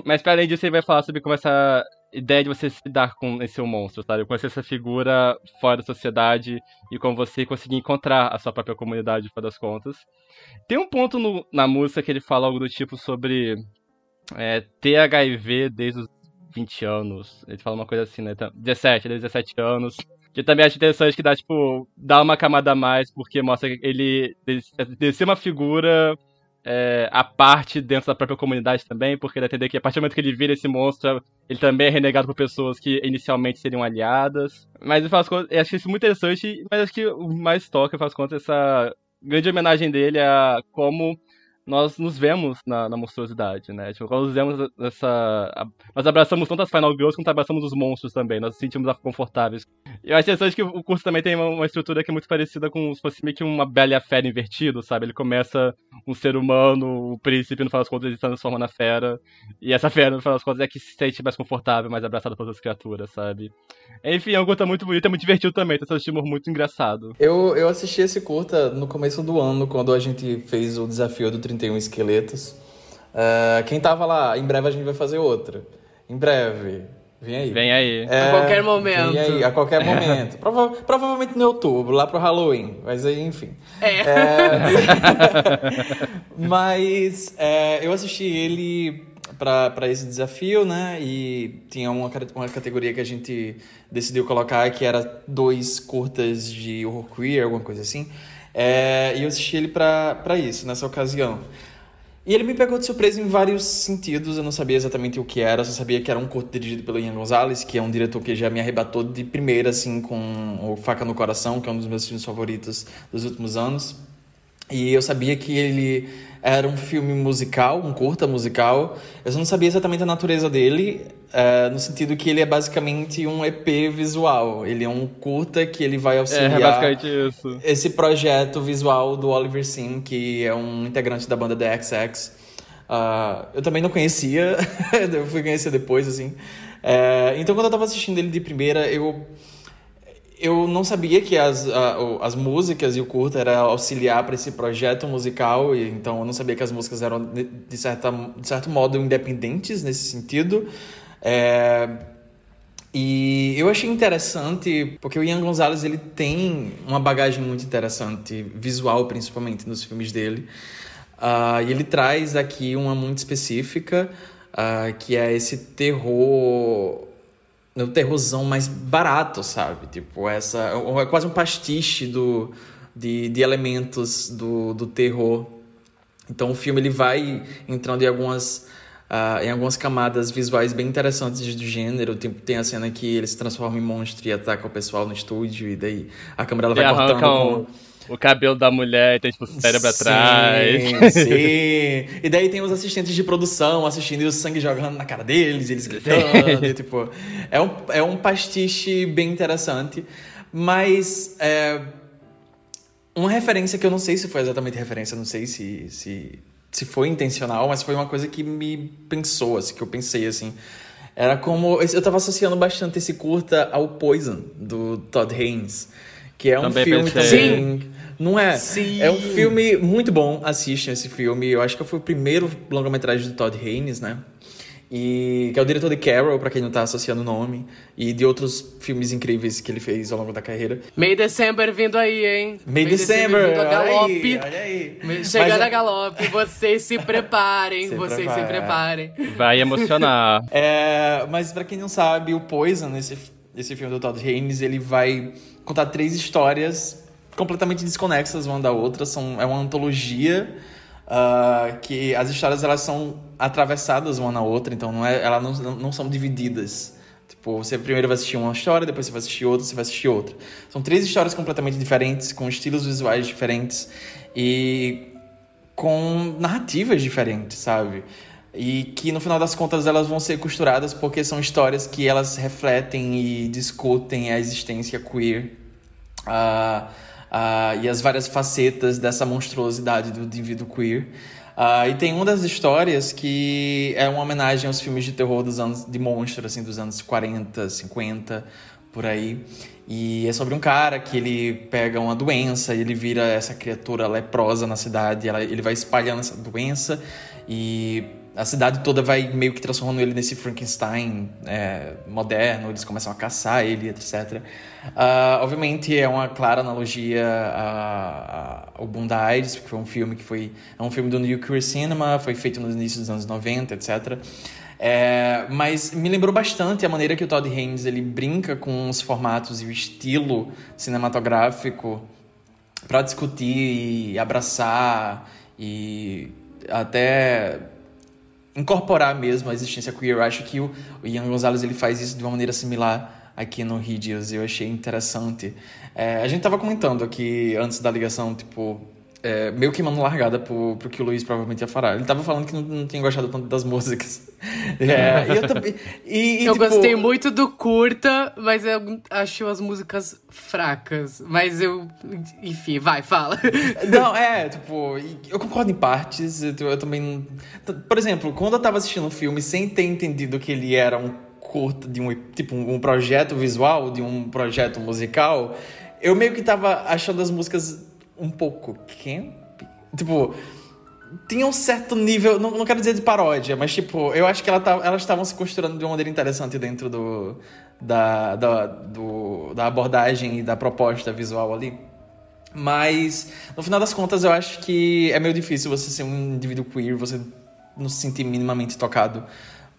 [0.06, 1.84] Mas para além disso, ele vai falar sobre como essa
[2.18, 4.26] ideia de você se lidar com esse seu monstro, sabe?
[4.26, 6.60] Conhecer essa figura fora da sociedade
[6.92, 9.98] e como você conseguir encontrar a sua própria comunidade, no das contas.
[10.68, 13.56] Tem um ponto no, na música que ele fala algo do tipo sobre
[14.36, 16.08] é, ter HIV desde os
[16.56, 17.46] 20 anos.
[17.48, 18.34] Ele fala uma coisa assim, né?
[18.54, 19.98] 17, desde 17 anos.
[20.34, 23.80] Que também acho interessante que dá, tipo, dá uma camada a mais, porque mostra que
[23.82, 24.36] ele
[24.98, 26.18] de ser uma figura
[26.66, 30.02] é, a parte dentro da própria comunidade também, porque ele entender que a partir do
[30.02, 33.84] momento que ele vira esse monstro, ele também é renegado por pessoas que inicialmente seriam
[33.84, 34.68] aliadas.
[34.82, 38.00] Mas eu faço eu acho isso muito interessante, mas acho que o mais toca, eu
[38.00, 41.18] faço conta, essa grande homenagem dele a como
[41.66, 43.92] nós nos vemos na, na monstruosidade, né?
[43.92, 45.68] Tipo, nós vemos essa.
[45.96, 48.40] Nós abraçamos tanto as Final Girls quanto abraçamos os monstros também.
[48.40, 49.66] Nós nos sentimos confortáveis.
[50.04, 52.70] Eu acho interessante que o curso também tem uma, uma, estrutura que é muito parecida
[52.70, 55.06] com se fosse meio que uma Bela e a Fera invertido, sabe?
[55.06, 55.74] Ele começa
[56.08, 59.20] um ser humano, o príncipe, no final das contas, ele se transforma na fera.
[59.62, 62.36] E essa fera, no final das contas, é que se sente mais confortável, mais abraçada
[62.36, 63.52] pelas criaturas, sabe?
[64.04, 67.16] Enfim, é um curta muito bonito, é muito divertido também, tem esse humor muito engraçado.
[67.20, 71.32] Eu, eu assisti esse curta no começo do ano, quando a gente fez o desafio
[71.32, 72.56] do 31 Esqueletos.
[73.14, 75.62] Uh, quem tava lá, em breve a gente vai fazer outra.
[76.10, 76.84] Em breve.
[77.22, 77.52] Vem aí.
[77.52, 78.08] Vem aí.
[78.10, 79.14] É, a qualquer momento.
[79.14, 80.38] Vem aí, a qualquer momento.
[80.38, 82.78] Prova provavelmente no outubro, lá pro Halloween.
[82.84, 83.56] Mas aí, enfim.
[83.82, 84.02] É.
[84.02, 84.60] é...
[86.38, 89.06] Mas é, eu assisti ele
[89.40, 91.00] para esse desafio, né?
[91.02, 93.58] E tinha uma, uma categoria que a gente
[93.92, 98.08] decidiu colocar que era dois curtas de horror queer, alguma coisa assim.
[98.58, 101.42] É, e eu assisti ele para isso, nessa ocasião.
[102.26, 105.42] E ele me pegou de surpresa em vários sentidos, eu não sabia exatamente o que
[105.42, 108.20] era, só sabia que era um curto dirigido pelo Ian Gonzalez, que é um diretor
[108.22, 111.78] que já me arrebatou de primeira, assim, com o Faca no Coração, que é um
[111.78, 113.96] dos meus filmes favoritos dos últimos anos.
[114.72, 116.10] E eu sabia que ele
[116.42, 118.98] era um filme musical, um curta musical.
[119.24, 123.26] Eu só não sabia exatamente a natureza dele, uh, no sentido que ele é basicamente
[123.26, 124.66] um EP visual.
[124.66, 127.60] Ele é um curta que ele vai auxiliar é, basicamente isso.
[127.64, 132.32] esse projeto visual do Oliver Sim, que é um integrante da banda The XX.
[132.88, 134.58] Uh, eu também não conhecia,
[135.12, 136.28] eu fui conhecer depois, assim.
[136.28, 139.26] Uh, então, quando eu tava assistindo ele de primeira, eu
[140.38, 141.66] eu não sabia que as,
[142.22, 146.34] as músicas e o curta era auxiliar para esse projeto musical, e, então eu não
[146.34, 150.68] sabia que as músicas eram, de, certa, de certo modo, independentes nesse sentido.
[151.28, 151.90] É,
[152.94, 159.08] e eu achei interessante, porque o Ian Gonzalez ele tem uma bagagem muito interessante, visual
[159.08, 160.48] principalmente, nos filmes dele.
[161.18, 164.10] Uh, e ele traz aqui uma muito específica,
[164.54, 167.08] uh, que é esse terror
[167.76, 169.88] no terrorzão mais barato, sabe?
[169.88, 170.72] Tipo, essa.
[171.02, 172.54] É quase um pastiche do,
[172.96, 175.46] de, de elementos do, do terror.
[176.30, 178.68] Então o filme ele vai entrando em algumas.
[179.08, 182.16] Uh, em algumas camadas visuais bem interessantes do gênero.
[182.16, 185.14] Tem, tem a cena que ele se transforma em monstro e ataca o pessoal no
[185.14, 187.68] estúdio, e daí a câmera ela vai cortando.
[188.08, 191.14] Com o cabelo da mulher tem, tipo, cérebro atrás.
[191.14, 191.30] Sim.
[192.24, 195.70] e daí tem os assistentes de produção assistindo e o sangue jogando na cara deles,
[195.70, 196.66] eles gritando.
[196.66, 197.10] e, tipo,
[197.50, 200.06] é um, é um pastiche bem interessante.
[200.52, 201.82] Mas é,
[203.16, 206.40] uma referência que eu não sei se foi exatamente referência, não sei se, se,
[206.76, 210.54] se foi intencional, mas foi uma coisa que me pensou, assim, que eu pensei assim.
[211.16, 211.82] Era como.
[211.82, 215.88] Eu tava associando bastante esse curta ao Poison, do Todd Haynes.
[216.38, 217.50] Que é um também filme pensei.
[217.50, 218.58] também não é?
[218.58, 219.02] Sim.
[219.02, 220.42] É um filme muito bom.
[220.44, 221.48] Assistam esse filme.
[221.48, 224.18] Eu acho que foi o primeiro longa-metragem do Todd Haynes, né?
[224.92, 227.66] E que é o diretor de Carol, para quem não tá associando o nome,
[227.98, 230.80] e de outros filmes incríveis que ele fez ao longo da carreira.
[230.96, 232.60] May December vindo aí, hein?
[232.66, 234.38] May, May December, December vindo a galope.
[234.38, 235.26] Olha aí, olha aí.
[235.26, 238.42] Chegando Mas, a galope, vocês se preparem, se vocês prepara.
[238.42, 239.36] se preparem.
[239.36, 240.44] Vai emocionar.
[240.52, 243.18] é, mas para quem não sabe, o Poison, esse,
[243.56, 247.04] esse filme do Todd Haynes, ele vai contar três histórias
[247.36, 249.06] completamente desconexas uma da outra.
[249.06, 250.56] São, é uma antologia
[251.08, 255.76] uh, que as histórias elas são atravessadas uma na outra, então não é, elas não,
[255.76, 256.96] não são divididas.
[257.28, 260.08] Tipo, você primeiro vai assistir uma história, depois você vai assistir outra, você vai assistir
[260.08, 260.36] outra.
[260.70, 263.90] São três histórias completamente diferentes, com estilos visuais diferentes
[264.36, 265.14] e
[265.76, 268.04] com narrativas diferentes, sabe?
[268.56, 272.38] e que no final das contas elas vão ser costuradas porque são histórias que elas
[272.38, 275.52] refletem e discutem a existência queer
[276.22, 276.88] uh,
[277.32, 281.08] uh, e as várias facetas dessa monstruosidade do indivíduo queer.
[281.58, 285.60] Uh, e tem uma das histórias que é uma homenagem aos filmes de terror dos
[285.60, 288.46] anos de monstro, assim, dos anos 40, 50,
[288.92, 289.44] por aí.
[289.88, 294.08] E é sobre um cara que ele pega uma doença e ele vira essa criatura
[294.08, 295.28] leprosa na cidade.
[295.28, 297.02] Ele vai espalhando essa doença
[297.48, 298.04] e
[298.36, 303.16] a cidade toda vai meio que transformando ele nesse Frankenstein é, moderno, eles começam a
[303.16, 304.14] caçar ele, etc.
[304.34, 307.26] Uh, ah, obviamente é uma clara analogia
[308.74, 312.20] ao Bundides, que foi um filme que foi é um filme do New Queer Cinema,
[312.20, 314.18] foi feito no início dos anos 90, etc.
[314.78, 319.00] É, mas me lembrou bastante a maneira que o Todd Haynes ele brinca com os
[319.00, 322.02] formatos e o estilo cinematográfico
[322.86, 326.30] para discutir e abraçar e
[326.70, 327.60] até
[328.56, 330.16] incorporar mesmo a existência queer.
[330.16, 330.72] Eu acho que o,
[331.04, 334.32] Ian Gonzalez ele faz isso de uma maneira similar aqui no Hideous.
[334.32, 335.54] Eu achei interessante.
[335.94, 338.82] É, a gente tava comentando aqui antes da ligação, tipo,
[339.26, 341.96] é, meio que mano largada pro, pro que o Luiz provavelmente ia falar.
[341.96, 344.30] Ele tava falando que não, não tinha gostado tanto das músicas.
[344.80, 345.76] É, e eu também.
[346.06, 346.70] E, e, eu tipo...
[346.70, 351.24] gostei muito do curta, mas eu achei as músicas fracas.
[351.26, 351.88] Mas eu.
[352.44, 353.40] Enfim, vai, fala.
[353.90, 356.44] Não, é, tipo, eu concordo em partes.
[356.44, 357.28] Eu, eu também.
[357.90, 361.00] Por exemplo, quando eu tava assistindo o um filme sem ter entendido que ele era
[361.00, 365.58] um curta de um tipo um projeto visual, de um projeto musical,
[366.00, 367.85] eu meio que tava achando as músicas
[368.18, 369.62] um pouco camp.
[369.96, 370.36] Tipo,
[371.28, 374.50] tinha um certo nível, não, não quero dizer de paródia, mas tipo, eu acho que
[374.50, 377.38] ela tá, elas estavam se costurando de uma maneira interessante dentro do
[377.80, 381.78] da, da, do, da abordagem e da proposta visual ali.
[382.54, 386.64] Mas, no final das contas, eu acho que é meio difícil você ser um indivíduo
[386.64, 387.20] queer, você
[387.76, 389.26] não se sentir minimamente tocado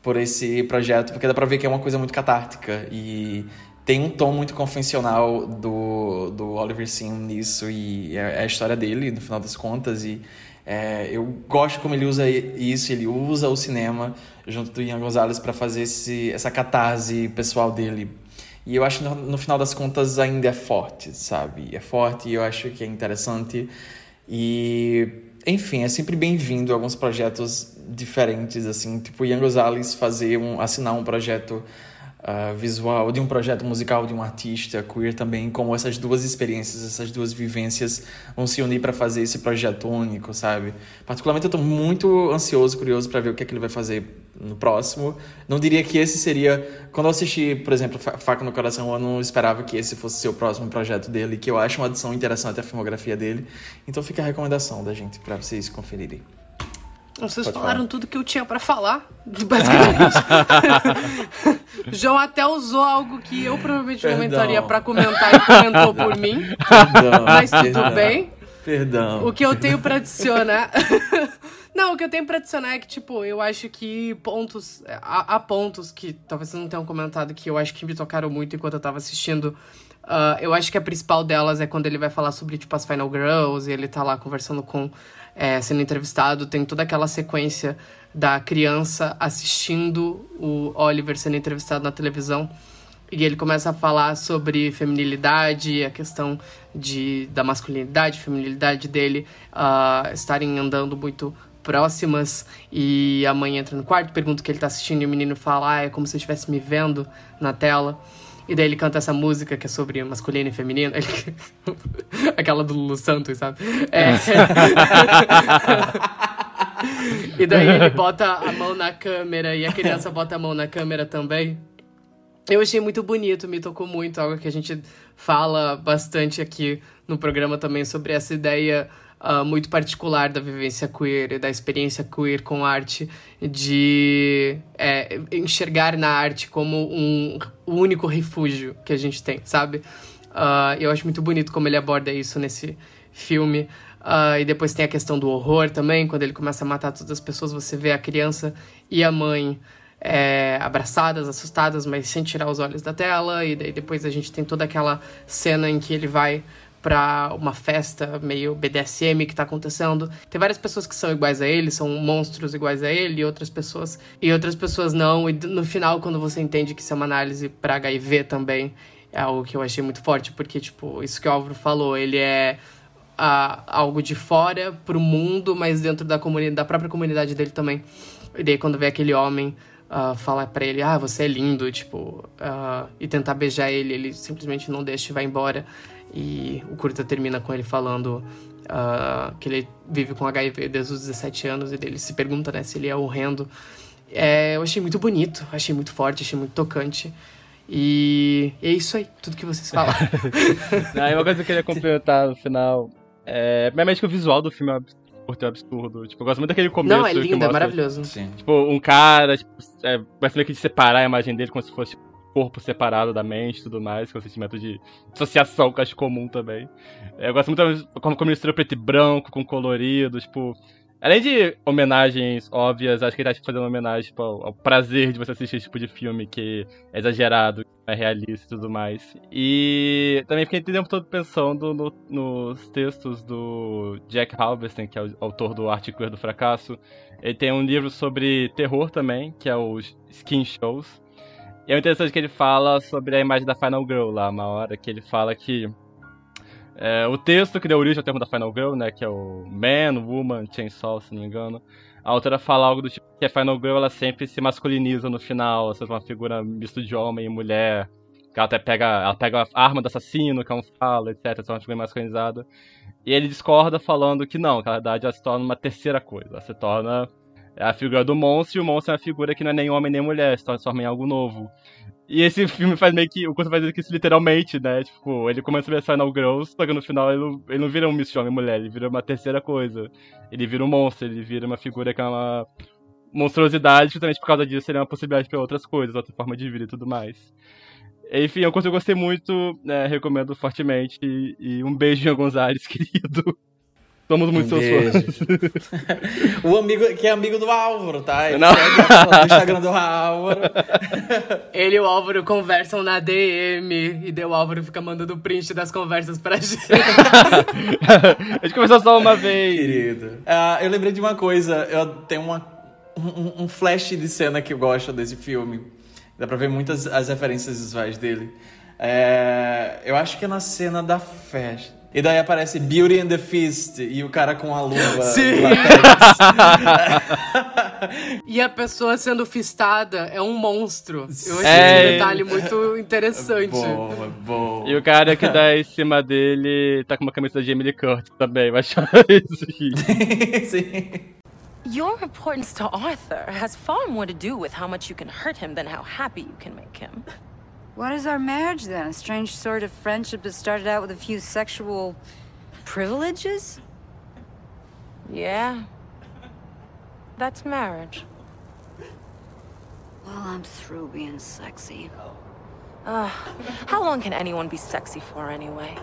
[0.03, 3.46] por esse projeto, porque dá pra ver que é uma coisa muito catártica e
[3.87, 8.77] tem um tom muito convencional do, do Oliver Sim nisso e é, é, a história
[8.77, 10.20] dele, no final das contas, e
[10.66, 14.12] é, eu gosto como ele usa isso, ele usa o cinema
[14.44, 18.11] junto do Ian Gonzalez para fazer esse, essa catarse pessoal dele.
[18.66, 21.68] E eu acho no, no, final das contas ainda é forte, sabe?
[21.72, 23.68] É forte e eu acho que é interessante.
[24.29, 25.09] E,
[25.46, 31.05] enfim, é sempre bem-vindo alguns projetos diferentes, assim, tipo Ian Gonzalez fazer um, assinar um
[31.05, 31.62] projeto
[32.26, 36.84] uh, visual, de um projeto musical de um artista queer também, como essas duas experiências,
[36.84, 38.02] essas duas vivências
[38.34, 40.74] vão se unir para fazer esse projeto único, sabe?
[41.06, 44.04] Particularmente eu estou muito ansioso, curioso para ver o que é que ele vai fazer
[44.38, 45.16] no próximo.
[45.48, 49.20] Não diria que esse seria, quando eu assisti, por exemplo, Faca no Coração, eu não
[49.20, 52.58] esperava que esse fosse ser o próximo projeto dele, que eu acho uma adição interessante
[52.58, 53.46] à filmografia dele.
[53.86, 56.22] Então fica a recomendação da gente para vocês conferirem.
[57.18, 57.88] Vocês Pode falaram falar.
[57.88, 60.16] tudo que eu tinha para falar, basicamente.
[61.92, 64.18] João até usou algo que eu provavelmente perdão.
[64.18, 66.42] comentaria para comentar e comentou por mim.
[66.68, 67.94] Perdão, mas tudo perdão.
[67.94, 68.33] bem.
[68.64, 69.26] Perdão.
[69.26, 70.70] O que eu tenho para adicionar.
[71.72, 74.83] não, o que eu tenho pra adicionar é que, tipo, eu acho que pontos.
[74.87, 78.29] Há, há, pontos que talvez vocês não tenham comentado que eu acho que me tocaram
[78.29, 79.57] muito enquanto eu tava assistindo.
[80.02, 82.85] Uh, eu acho que a principal delas é quando ele vai falar sobre, tipo, as
[82.85, 84.90] Final Girls e ele tá lá conversando com
[85.37, 87.77] é, sendo entrevistado, tem toda aquela sequência
[88.14, 92.49] da criança assistindo o Oliver sendo entrevistado na televisão.
[93.12, 96.40] E ele começa a falar sobre feminilidade, a questão
[96.75, 102.46] de, da masculinidade, feminilidade dele uh, estarem andando muito próximas.
[102.72, 105.37] E a mãe entra no quarto, pergunta o que ele está assistindo e o menino
[105.37, 107.07] fala: ah, é como se eu estivesse me vendo
[107.40, 108.01] na tela.
[108.48, 110.94] E daí ele canta essa música que é sobre masculino e feminino.
[110.94, 111.06] Ele...
[112.37, 113.59] Aquela do Lulu Santos, sabe?
[113.90, 114.12] É.
[117.42, 120.66] e daí ele bota a mão na câmera e a criança bota a mão na
[120.66, 121.59] câmera também.
[122.48, 124.80] Eu achei muito bonito, me tocou muito, algo que a gente
[125.16, 128.88] fala bastante aqui no programa também sobre essa ideia
[129.20, 133.09] uh, muito particular da vivência queer e da experiência queer com arte,
[133.40, 139.79] de é, enxergar na arte como um único refúgio que a gente tem, sabe?
[140.31, 142.76] Uh, eu acho muito bonito como ele aborda isso nesse
[143.11, 143.68] filme.
[144.00, 147.11] Uh, e depois tem a questão do horror também, quando ele começa a matar todas
[147.11, 148.55] as pessoas, você vê a criança
[148.88, 149.59] e a mãe
[150.00, 153.44] é, abraçadas, assustadas, mas sem tirar os olhos da tela.
[153.44, 156.44] E daí depois a gente tem toda aquela cena em que ele vai
[156.87, 160.09] pra uma festa meio BDSM que tá acontecendo.
[160.31, 163.51] Tem várias pessoas que são iguais a ele, são monstros iguais a ele, e outras
[163.51, 163.99] pessoas.
[164.22, 165.29] E outras pessoas não.
[165.29, 168.72] E no final, quando você entende que isso é uma análise para HIV também,
[169.12, 172.18] é algo que eu achei muito forte, porque, tipo, isso que o Álvaro falou, ele
[172.18, 172.57] é
[173.18, 177.83] a, algo de fora pro mundo, mas dentro da, comunidade, da própria comunidade dele também.
[178.38, 179.57] E daí quando vê aquele homem
[179.90, 184.12] uh, falar para ele, ah, você é lindo, tipo, uh, e tentar beijar ele, ele
[184.12, 185.66] simplesmente não deixa e vai embora.
[186.14, 188.25] E o curta termina com ele falando
[188.66, 192.62] uh, que ele vive com HIV desde os 17 anos e dele se pergunta, né,
[192.62, 193.49] se ele é horrendo.
[194.12, 197.12] É, eu achei muito bonito, achei muito forte, achei muito tocante.
[197.69, 200.09] E é isso aí, tudo que vocês falaram.
[201.03, 202.90] aí uma coisa que eu queria complementar no final.
[203.25, 206.07] É, primeiramente que o visual do filme é um absurdo.
[206.07, 206.97] Tipo, eu gosto muito daquele começo.
[206.97, 208.05] Não, é lindo, mostra, é maravilhoso.
[208.05, 208.31] Sim.
[208.37, 209.51] Tipo, um cara, tipo,
[209.83, 211.97] é, vai que de separar a imagem dele como se fosse
[212.37, 214.79] corpo separado da mente e tudo mais, que é sentimento de
[215.11, 216.68] associação que eu acho comum também.
[217.18, 220.53] Eu gosto muito como, como mistura preto e branco, com colorido, tipo.
[221.01, 225.12] Além de homenagens óbvias, acho que ele tá tipo, fazendo homenagem tipo, ao, ao, prazer
[225.12, 229.16] de você assistir esse tipo de filme que é exagerado, é realista e tudo mais.
[229.33, 235.03] E também fiquei o tempo todo pensando no, nos textos do Jack Halberstam, que é
[235.03, 236.79] o autor do Arte Queer do Fracasso.
[237.22, 241.06] Ele tem um livro sobre terror também, que é os Skin Shows.
[241.66, 244.76] E é interessante que ele fala sobre a imagem da Final Girl lá, uma hora
[244.76, 245.68] que ele fala que
[246.76, 249.44] é, o texto que deu origem ao termo da Final Girl, né, que é o
[249.46, 251.61] Man, Woman, Chainsaw, se não me engano,
[252.05, 255.18] a autora fala algo do tipo que a Final Girl ela sempre se masculiniza no
[255.18, 257.90] final, seja, uma figura misto de homem e mulher,
[258.33, 261.38] que ela até pega, ela pega a arma do assassino, que é um fala, etc,
[261.48, 262.46] é uma figura masculinizada.
[263.05, 266.29] E ele discorda falando que não, que na verdade ela se torna uma terceira coisa,
[266.31, 267.09] ela se torna
[267.57, 269.71] é a figura do monstro, e o monstro é uma figura que não é nem
[269.71, 271.51] homem nem mulher, se transforma em algo novo.
[272.09, 273.27] E esse filme faz meio que.
[273.27, 274.85] O curso faz isso literalmente, né?
[274.85, 277.69] Tipo, ele começa a ver Final Girls, só que no final ele não, ele não
[277.69, 279.90] vira um de homem mulher, ele vira uma terceira coisa.
[280.31, 282.47] Ele vira um monstro, ele vira uma figura que é uma
[283.12, 286.49] monstruosidade, justamente por causa disso ele é uma possibilidade para outras coisas, outra forma de
[286.51, 287.35] vida e tudo mais.
[288.12, 290.99] Enfim, é um curso que eu gostei muito, né, recomendo fortemente.
[291.03, 293.37] E, e um beijo em Gonzalez, querido.
[294.09, 295.21] Somos muito um seus fãs.
[296.45, 298.31] o amigo que é amigo do Álvaro, tá?
[298.31, 298.55] Ele Não.
[298.55, 300.40] segue o Instagram do Álvaro.
[301.53, 306.19] Ele e o Álvaro conversam na DM e o Álvaro fica mandando print das conversas
[306.19, 306.57] pra gente.
[308.40, 309.59] a gente conversou só uma vez.
[309.59, 310.07] Querido.
[310.07, 311.66] Uh, eu lembrei de uma coisa.
[311.69, 312.47] Eu tenho uma,
[312.97, 315.61] um, um flash de cena que eu gosto desse filme.
[316.16, 318.33] Dá pra ver muitas as referências visuais dele.
[318.79, 321.75] É, eu acho que é na cena da festa.
[321.94, 325.03] E daí aparece Beauty and the Feast e o cara com a luva.
[325.03, 325.42] Sim!
[328.27, 331.09] e a pessoa sendo fistada é um monstro.
[331.27, 331.85] Eu achei é...
[331.85, 333.51] esse detalhe muito interessante.
[333.51, 334.68] Boa, boa.
[334.68, 338.12] E o cara que dá em cima dele tá com uma camisa de Emily Curtis
[338.18, 339.46] também, vai achar isso.
[340.51, 340.90] Sim.
[341.64, 345.37] Your importance to Arthur has far more to do with how much you can hurt
[345.38, 347.03] him than how happy you can make him.
[347.76, 348.86] What is our marriage then?
[348.86, 351.94] A strange sort of friendship that started out with a few sexual
[352.64, 353.60] privileges?
[355.12, 355.64] Yeah.
[357.18, 358.04] That's marriage.
[360.06, 361.90] Well, I'm through being sexy.
[362.86, 363.08] Uh,
[363.66, 365.76] how long can anyone be sexy for anyway?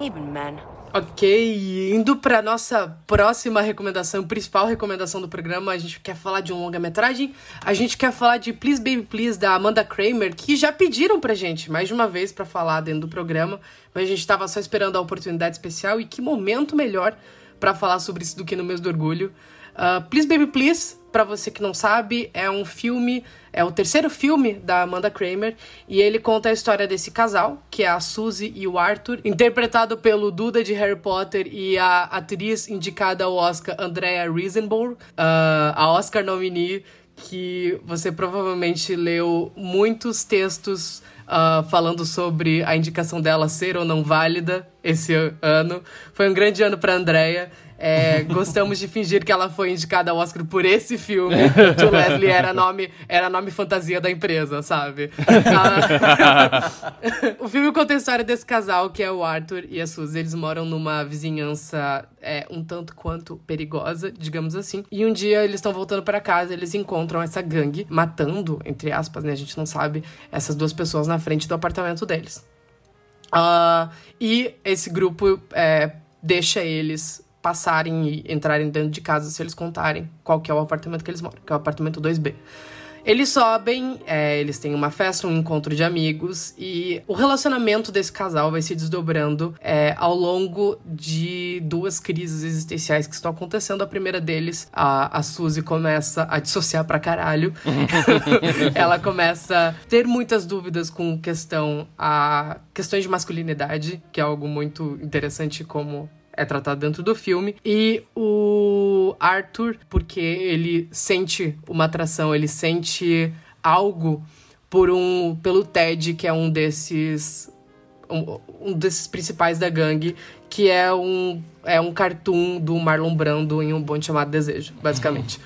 [0.00, 0.60] Even men.
[0.92, 6.52] Ok, indo para nossa próxima recomendação, principal recomendação do programa, a gente quer falar de
[6.52, 7.32] um longa-metragem.
[7.64, 11.32] A gente quer falar de Please Baby Please da Amanda Kramer, que já pediram pra
[11.32, 13.60] gente mais de uma vez para falar dentro do programa,
[13.94, 17.16] mas a gente tava só esperando a oportunidade especial e que momento melhor
[17.60, 19.32] para falar sobre isso do que no mês do orgulho.
[19.80, 24.10] Uh, Please Baby Please, para você que não sabe, é um filme, é o terceiro
[24.10, 25.56] filme da Amanda Kramer,
[25.88, 29.96] e ele conta a história desse casal, que é a Suzy e o Arthur, interpretado
[29.96, 35.90] pelo Duda de Harry Potter e a atriz indicada ao Oscar, Andrea Riseborough, uh, a
[35.92, 36.84] Oscar nominee,
[37.16, 44.02] que você provavelmente leu muitos textos Uh, falando sobre a indicação dela ser ou não
[44.02, 45.80] válida esse ano.
[46.12, 47.52] Foi um grande ano para Andrea.
[47.82, 51.34] É, gostamos de fingir que ela foi indicada ao Oscar por esse filme.
[51.78, 55.10] Que o Leslie era nome, era nome fantasia da empresa, sabe?
[55.46, 56.92] Ah,
[57.40, 60.18] o filme conta a história desse casal, que é o Arthur e a Suzy.
[60.18, 64.84] Eles moram numa vizinhança é, um tanto quanto perigosa, digamos assim.
[64.92, 69.24] E um dia eles estão voltando para casa, eles encontram essa gangue, matando, entre aspas,
[69.24, 69.32] né?
[69.32, 72.46] A gente não sabe, essas duas pessoas na frente do apartamento deles.
[73.32, 73.90] Uh,
[74.20, 75.92] e esse grupo é,
[76.22, 80.58] deixa eles passarem e entrarem dentro de casa se eles contarem qual que é o
[80.58, 82.34] apartamento que eles moram, que é o apartamento 2B.
[83.04, 88.12] Eles sobem, é, eles têm uma festa, um encontro de amigos e o relacionamento desse
[88.12, 93.82] casal vai se desdobrando é, ao longo de duas crises existenciais que estão acontecendo.
[93.82, 97.54] A primeira deles, a, a Suzy começa a dissociar pra caralho.
[98.74, 104.46] Ela começa a ter muitas dúvidas com questão a questões de masculinidade, que é algo
[104.46, 106.08] muito interessante como
[106.40, 107.54] é tratado dentro do filme.
[107.62, 113.30] E o Arthur, porque ele sente uma atração, ele sente
[113.62, 114.24] algo
[114.70, 117.52] por um pelo Ted, que é um desses
[118.08, 120.16] um, um desses principais da gangue,
[120.48, 125.38] que é um é um cartoon do Marlon Brando em um bonde chamado Desejo, basicamente.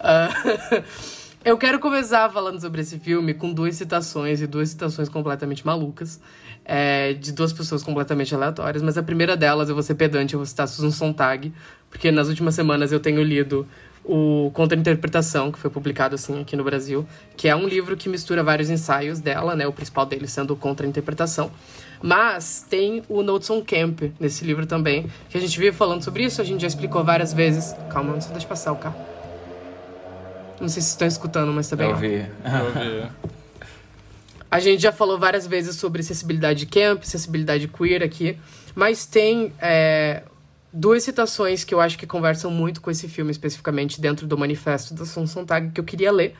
[0.00, 0.82] uh,
[1.44, 6.20] eu quero começar falando sobre esse filme com duas citações e duas citações completamente malucas.
[6.72, 10.38] É, de duas pessoas completamente aleatórias, mas a primeira delas, eu vou ser pedante, eu
[10.38, 11.52] vou citar Susan Sontag,
[11.90, 13.66] porque nas últimas semanas eu tenho lido
[14.04, 17.04] o Contra-Interpretação, que foi publicado assim aqui no Brasil,
[17.36, 20.56] que é um livro que mistura vários ensaios dela, né, o principal dele sendo o
[20.56, 21.50] Contra-Interpretação.
[22.00, 26.22] Mas tem o Notes on Camp nesse livro também, que a gente vive falando sobre
[26.22, 27.74] isso, a gente já explicou várias vezes.
[27.90, 28.96] Calma, não se deixa passar o carro.
[30.60, 31.88] Não sei se estão escutando, mas tá bem.
[31.88, 32.26] Eu ouvi.
[32.44, 33.10] Eu ouvi.
[34.50, 38.36] A gente já falou várias vezes sobre acessibilidade camp, acessibilidade queer aqui,
[38.74, 40.24] mas tem é,
[40.72, 44.92] duas citações que eu acho que conversam muito com esse filme, especificamente dentro do manifesto
[44.92, 46.34] da Sun Sontag, que eu queria ler.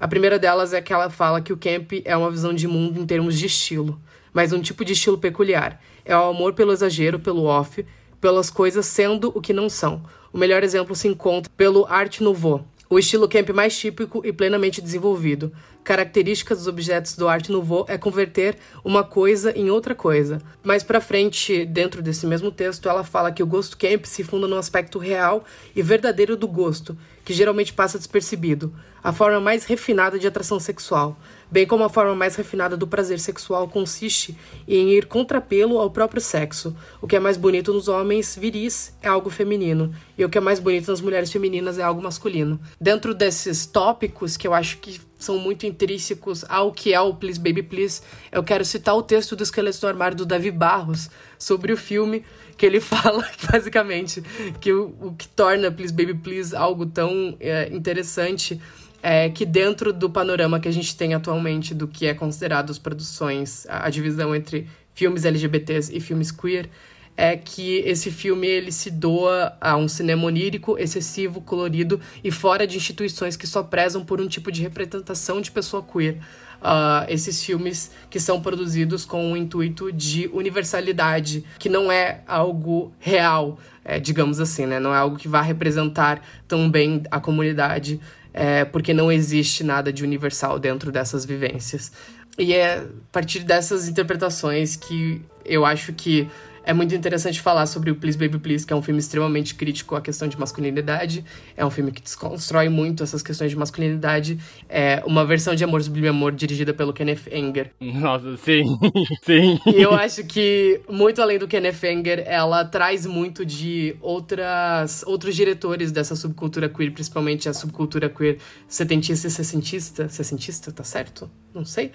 [0.00, 3.00] A primeira delas é que ela fala que o camp é uma visão de mundo
[3.00, 4.00] em termos de estilo,
[4.32, 5.80] mas um tipo de estilo peculiar.
[6.04, 7.86] É o amor pelo exagero, pelo off,
[8.20, 10.02] pelas coisas sendo o que não são.
[10.32, 14.82] O melhor exemplo se encontra pelo Art Nouveau, o estilo camp mais típico e plenamente
[14.82, 15.52] desenvolvido.
[15.84, 20.40] Características dos objetos do Art Nouveau é converter uma coisa em outra coisa.
[20.62, 24.46] Mais para frente, dentro desse mesmo texto, ela fala que o gosto camp se funda
[24.46, 28.72] no aspecto real e verdadeiro do gosto, que geralmente passa despercebido,
[29.02, 31.18] a forma mais refinada de atração sexual,
[31.50, 36.20] bem como a forma mais refinada do prazer sexual consiste em ir contrapelo ao próprio
[36.20, 36.76] sexo.
[37.00, 40.40] O que é mais bonito nos homens viris é algo feminino, e o que é
[40.40, 42.60] mais bonito nas mulheres femininas é algo masculino.
[42.80, 47.38] Dentro desses tópicos que eu acho que são muito intrínsecos ao que é o Please
[47.38, 51.08] Baby Please, eu quero citar o texto do Esqueleto do Armário do Davi Barros
[51.38, 52.24] sobre o filme,
[52.56, 54.22] que ele fala basicamente
[54.60, 58.60] que o, o que torna Please Baby Please algo tão é, interessante
[59.02, 62.78] é que dentro do panorama que a gente tem atualmente do que é considerado as
[62.78, 66.68] produções, a, a divisão entre filmes LGBTs e filmes queer,
[67.16, 72.66] é que esse filme ele se doa a um cinema onírico, excessivo, colorido e fora
[72.66, 76.18] de instituições que só prezam por um tipo de representação de pessoa queer.
[76.62, 82.92] Uh, esses filmes que são produzidos com o intuito de universalidade, que não é algo
[83.00, 84.78] real, é, digamos assim, né?
[84.78, 88.00] Não é algo que vá representar tão bem a comunidade
[88.32, 91.92] é, porque não existe nada de universal dentro dessas vivências.
[92.38, 96.28] E é a partir dessas interpretações que eu acho que
[96.64, 99.96] é muito interessante falar sobre o Please Baby Please, que é um filme extremamente crítico
[99.96, 101.24] à questão de masculinidade.
[101.56, 104.38] É um filme que desconstrói muito essas questões de masculinidade.
[104.68, 107.70] É uma versão de Amor Sublime Amor dirigida pelo Kenneth Anger.
[107.80, 108.64] Nossa, sim,
[109.22, 109.58] sim.
[109.66, 115.34] E eu acho que, muito além do Kenneth Anger, ela traz muito de outras, outros
[115.34, 118.38] diretores dessa subcultura queer, principalmente a subcultura queer
[118.68, 120.08] setentista e sessentista.
[120.08, 121.30] Sessentista, tá certo?
[121.54, 121.92] Não sei.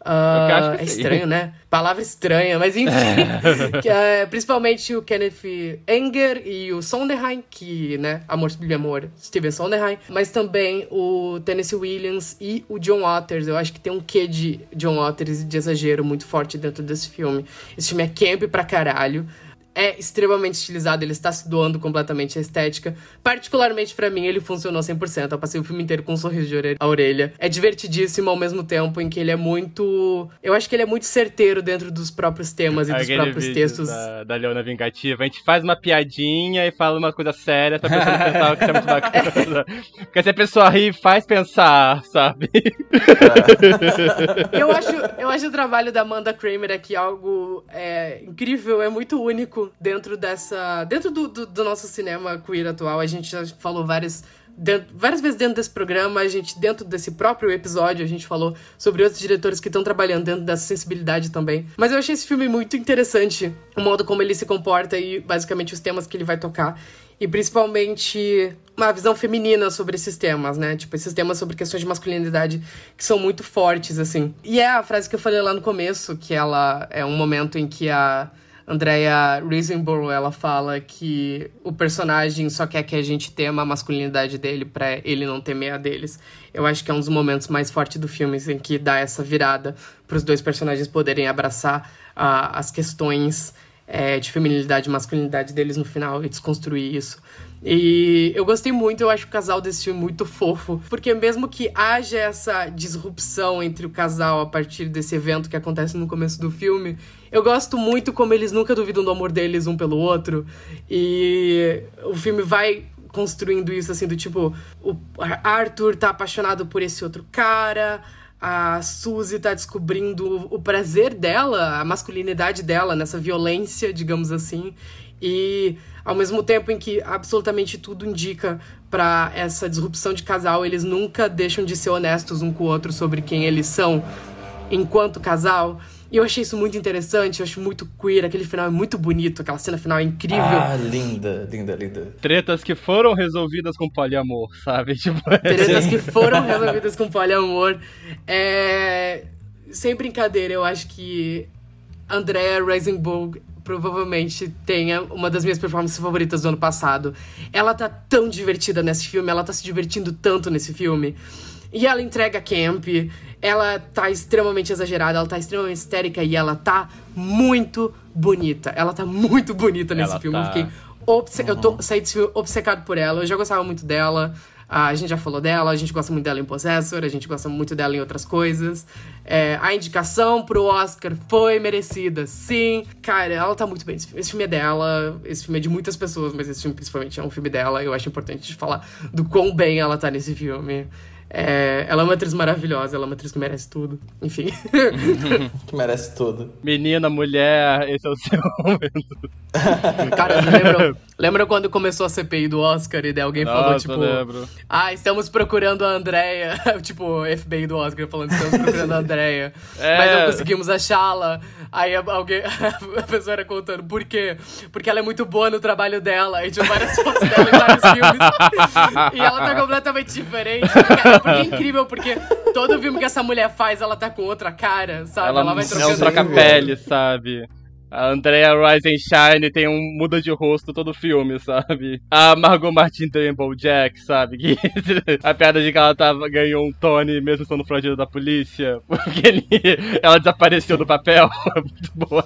[0.00, 1.52] Uh, é estranho, né?
[1.68, 2.90] Palavra estranha, mas enfim.
[3.82, 8.22] que, é, principalmente o Kenneth Anger e o Sondheim, que, né?
[8.26, 9.98] Amor Sublime Amor, Steven Sondheim.
[10.08, 13.46] Mas também o Tennessee Williams e o John Waters.
[13.46, 17.08] Eu acho que tem um quê de John Waters de exagero muito forte dentro desse
[17.10, 17.44] filme.
[17.76, 19.26] Esse filme é camp pra caralho
[19.74, 22.94] é extremamente estilizado, ele está se doando completamente à estética.
[23.22, 25.32] Particularmente para mim, ele funcionou 100%.
[25.32, 27.32] Eu passei o filme inteiro com um sorriso de orelha, a orelha.
[27.38, 30.28] É divertidíssimo ao mesmo tempo em que ele é muito.
[30.42, 33.88] Eu acho que ele é muito certeiro dentro dos próprios temas e dos próprios textos.
[33.88, 35.22] Da, da Leona Vingativa.
[35.22, 38.64] A gente faz uma piadinha e fala uma coisa séria pra pessoa não pensar que
[38.64, 39.66] é muito bacana.
[39.98, 42.50] Porque se a pessoa ri, faz pensar, sabe?
[44.52, 49.20] eu, acho, eu acho o trabalho da Amanda Kramer aqui algo é, incrível, é muito
[49.22, 50.84] único dentro dessa.
[50.84, 53.00] Dentro do, do, do, nosso cinema queer atual.
[53.00, 54.24] A gente já falou várias.
[54.56, 58.54] Dentro, várias vezes dentro desse programa, a gente, dentro desse próprio episódio, a gente falou
[58.76, 61.66] sobre outros diretores que estão trabalhando dentro dessa sensibilidade também.
[61.76, 65.72] Mas eu achei esse filme muito interessante, o modo como ele se comporta e basicamente
[65.72, 66.78] os temas que ele vai tocar.
[67.18, 70.74] E principalmente uma visão feminina sobre esses temas, né?
[70.74, 72.62] Tipo, esses temas sobre questões de masculinidade
[72.96, 74.34] que são muito fortes, assim.
[74.42, 77.58] E é a frase que eu falei lá no começo, que ela é um momento
[77.58, 78.30] em que a
[78.70, 84.38] Andrea Riseborough, ela fala que o personagem só quer que a gente tema a masculinidade
[84.38, 86.20] dele para ele não temer a deles.
[86.54, 89.24] Eu acho que é um dos momentos mais fortes do filme em que dá essa
[89.24, 89.74] virada
[90.06, 93.52] para os dois personagens poderem abraçar uh, as questões
[93.88, 97.20] é, de feminilidade e masculinidade deles no final e desconstruir isso.
[97.64, 101.72] E eu gostei muito, eu acho o casal desse filme muito fofo, porque mesmo que
[101.74, 106.52] haja essa disrupção entre o casal a partir desse evento que acontece no começo do
[106.52, 106.96] filme,
[107.30, 110.46] eu gosto muito como eles nunca duvidam do amor deles um pelo outro.
[110.88, 114.96] E o filme vai construindo isso assim do tipo, o
[115.42, 118.00] Arthur tá apaixonado por esse outro cara,
[118.40, 124.74] a Suzy tá descobrindo o prazer dela, a masculinidade dela nessa violência, digamos assim.
[125.20, 128.58] E ao mesmo tempo em que absolutamente tudo indica
[128.90, 132.92] para essa disrupção de casal, eles nunca deixam de ser honestos um com o outro
[132.92, 134.02] sobre quem eles são
[134.70, 135.80] enquanto casal.
[136.10, 139.42] E eu achei isso muito interessante, eu acho muito queer, aquele final é muito bonito,
[139.42, 140.42] aquela cena final é incrível.
[140.42, 142.14] Ah, linda, linda, linda.
[142.20, 144.96] Tretas que foram resolvidas com poliamor, sabe?
[145.00, 147.78] Tipo, Tretas que foram resolvidas com poliamor.
[148.26, 149.24] É...
[149.70, 151.46] Sem brincadeira, eu acho que
[152.08, 157.14] Andrea Reisenberg provavelmente tenha uma das minhas performances favoritas do ano passado.
[157.52, 161.14] Ela tá tão divertida nesse filme, ela tá se divertindo tanto nesse filme.
[161.72, 162.84] E ela entrega camp,
[163.42, 168.70] ela tá extremamente exagerada, ela tá extremamente histérica e ela tá muito bonita.
[168.70, 170.36] Ela tá muito bonita nesse Ela filme.
[170.38, 170.42] tá.
[170.42, 170.66] Eu fiquei
[171.06, 171.44] obce...
[171.46, 173.22] Eu tô saí desse filme obcecado por ela.
[173.22, 174.34] Eu já gostava muito dela.
[174.72, 177.26] Ah, A gente já falou dela, a gente gosta muito dela em Possessor, a gente
[177.26, 178.86] gosta muito dela em outras coisas.
[179.24, 182.86] É, a indicação pro Oscar foi merecida, sim.
[183.02, 183.96] Cara, ela tá muito bem.
[183.96, 186.72] Esse filme, esse filme é dela, esse filme é de muitas pessoas, mas esse filme
[186.76, 187.82] principalmente é um filme dela.
[187.82, 190.86] Eu acho importante falar do quão bem ela tá nesse filme.
[191.32, 194.00] É, ela é uma atriz maravilhosa, ela é uma atriz que merece tudo.
[194.20, 194.46] Enfim.
[195.66, 196.52] que merece tudo.
[196.62, 199.30] Menina, mulher, esse é o seu momento.
[200.16, 203.96] Cara, lembra, lembra quando começou a CPI do Oscar e daí alguém falou, Nossa, tipo.
[204.00, 204.48] lembro.
[204.68, 206.58] Ah, estamos procurando a Andrea.
[206.82, 209.52] tipo, FBI do Oscar falando, estamos procurando a Andrea.
[209.78, 209.98] É.
[209.98, 211.40] Mas não conseguimos achá-la.
[211.72, 212.42] Aí a- alguém,
[212.96, 214.36] a pessoa era contando, por quê?
[214.72, 216.44] Porque ela é muito boa no trabalho dela.
[216.44, 219.14] E tinha várias fotos dela em vários filmes.
[219.14, 220.68] e ela tá completamente diferente.
[220.72, 222.16] Cara, porque é incrível, porque
[222.52, 225.28] todo filme que essa mulher faz, ela tá com outra cara, sabe?
[225.28, 225.98] Ela, vai não trocando.
[225.98, 227.46] troca pele, sabe?
[227.90, 232.00] A Andrea Risenshine tem um muda de rosto todo filme, sabe?
[232.08, 234.38] A Margot Martin tem Jack, sabe?
[234.38, 234.56] Que
[235.24, 239.26] a piada de que ela tava, ganhou um Tony mesmo sendo foragido da polícia, porque
[239.26, 239.48] ele,
[240.00, 241.28] ela desapareceu do papel.
[241.56, 242.24] É muito boa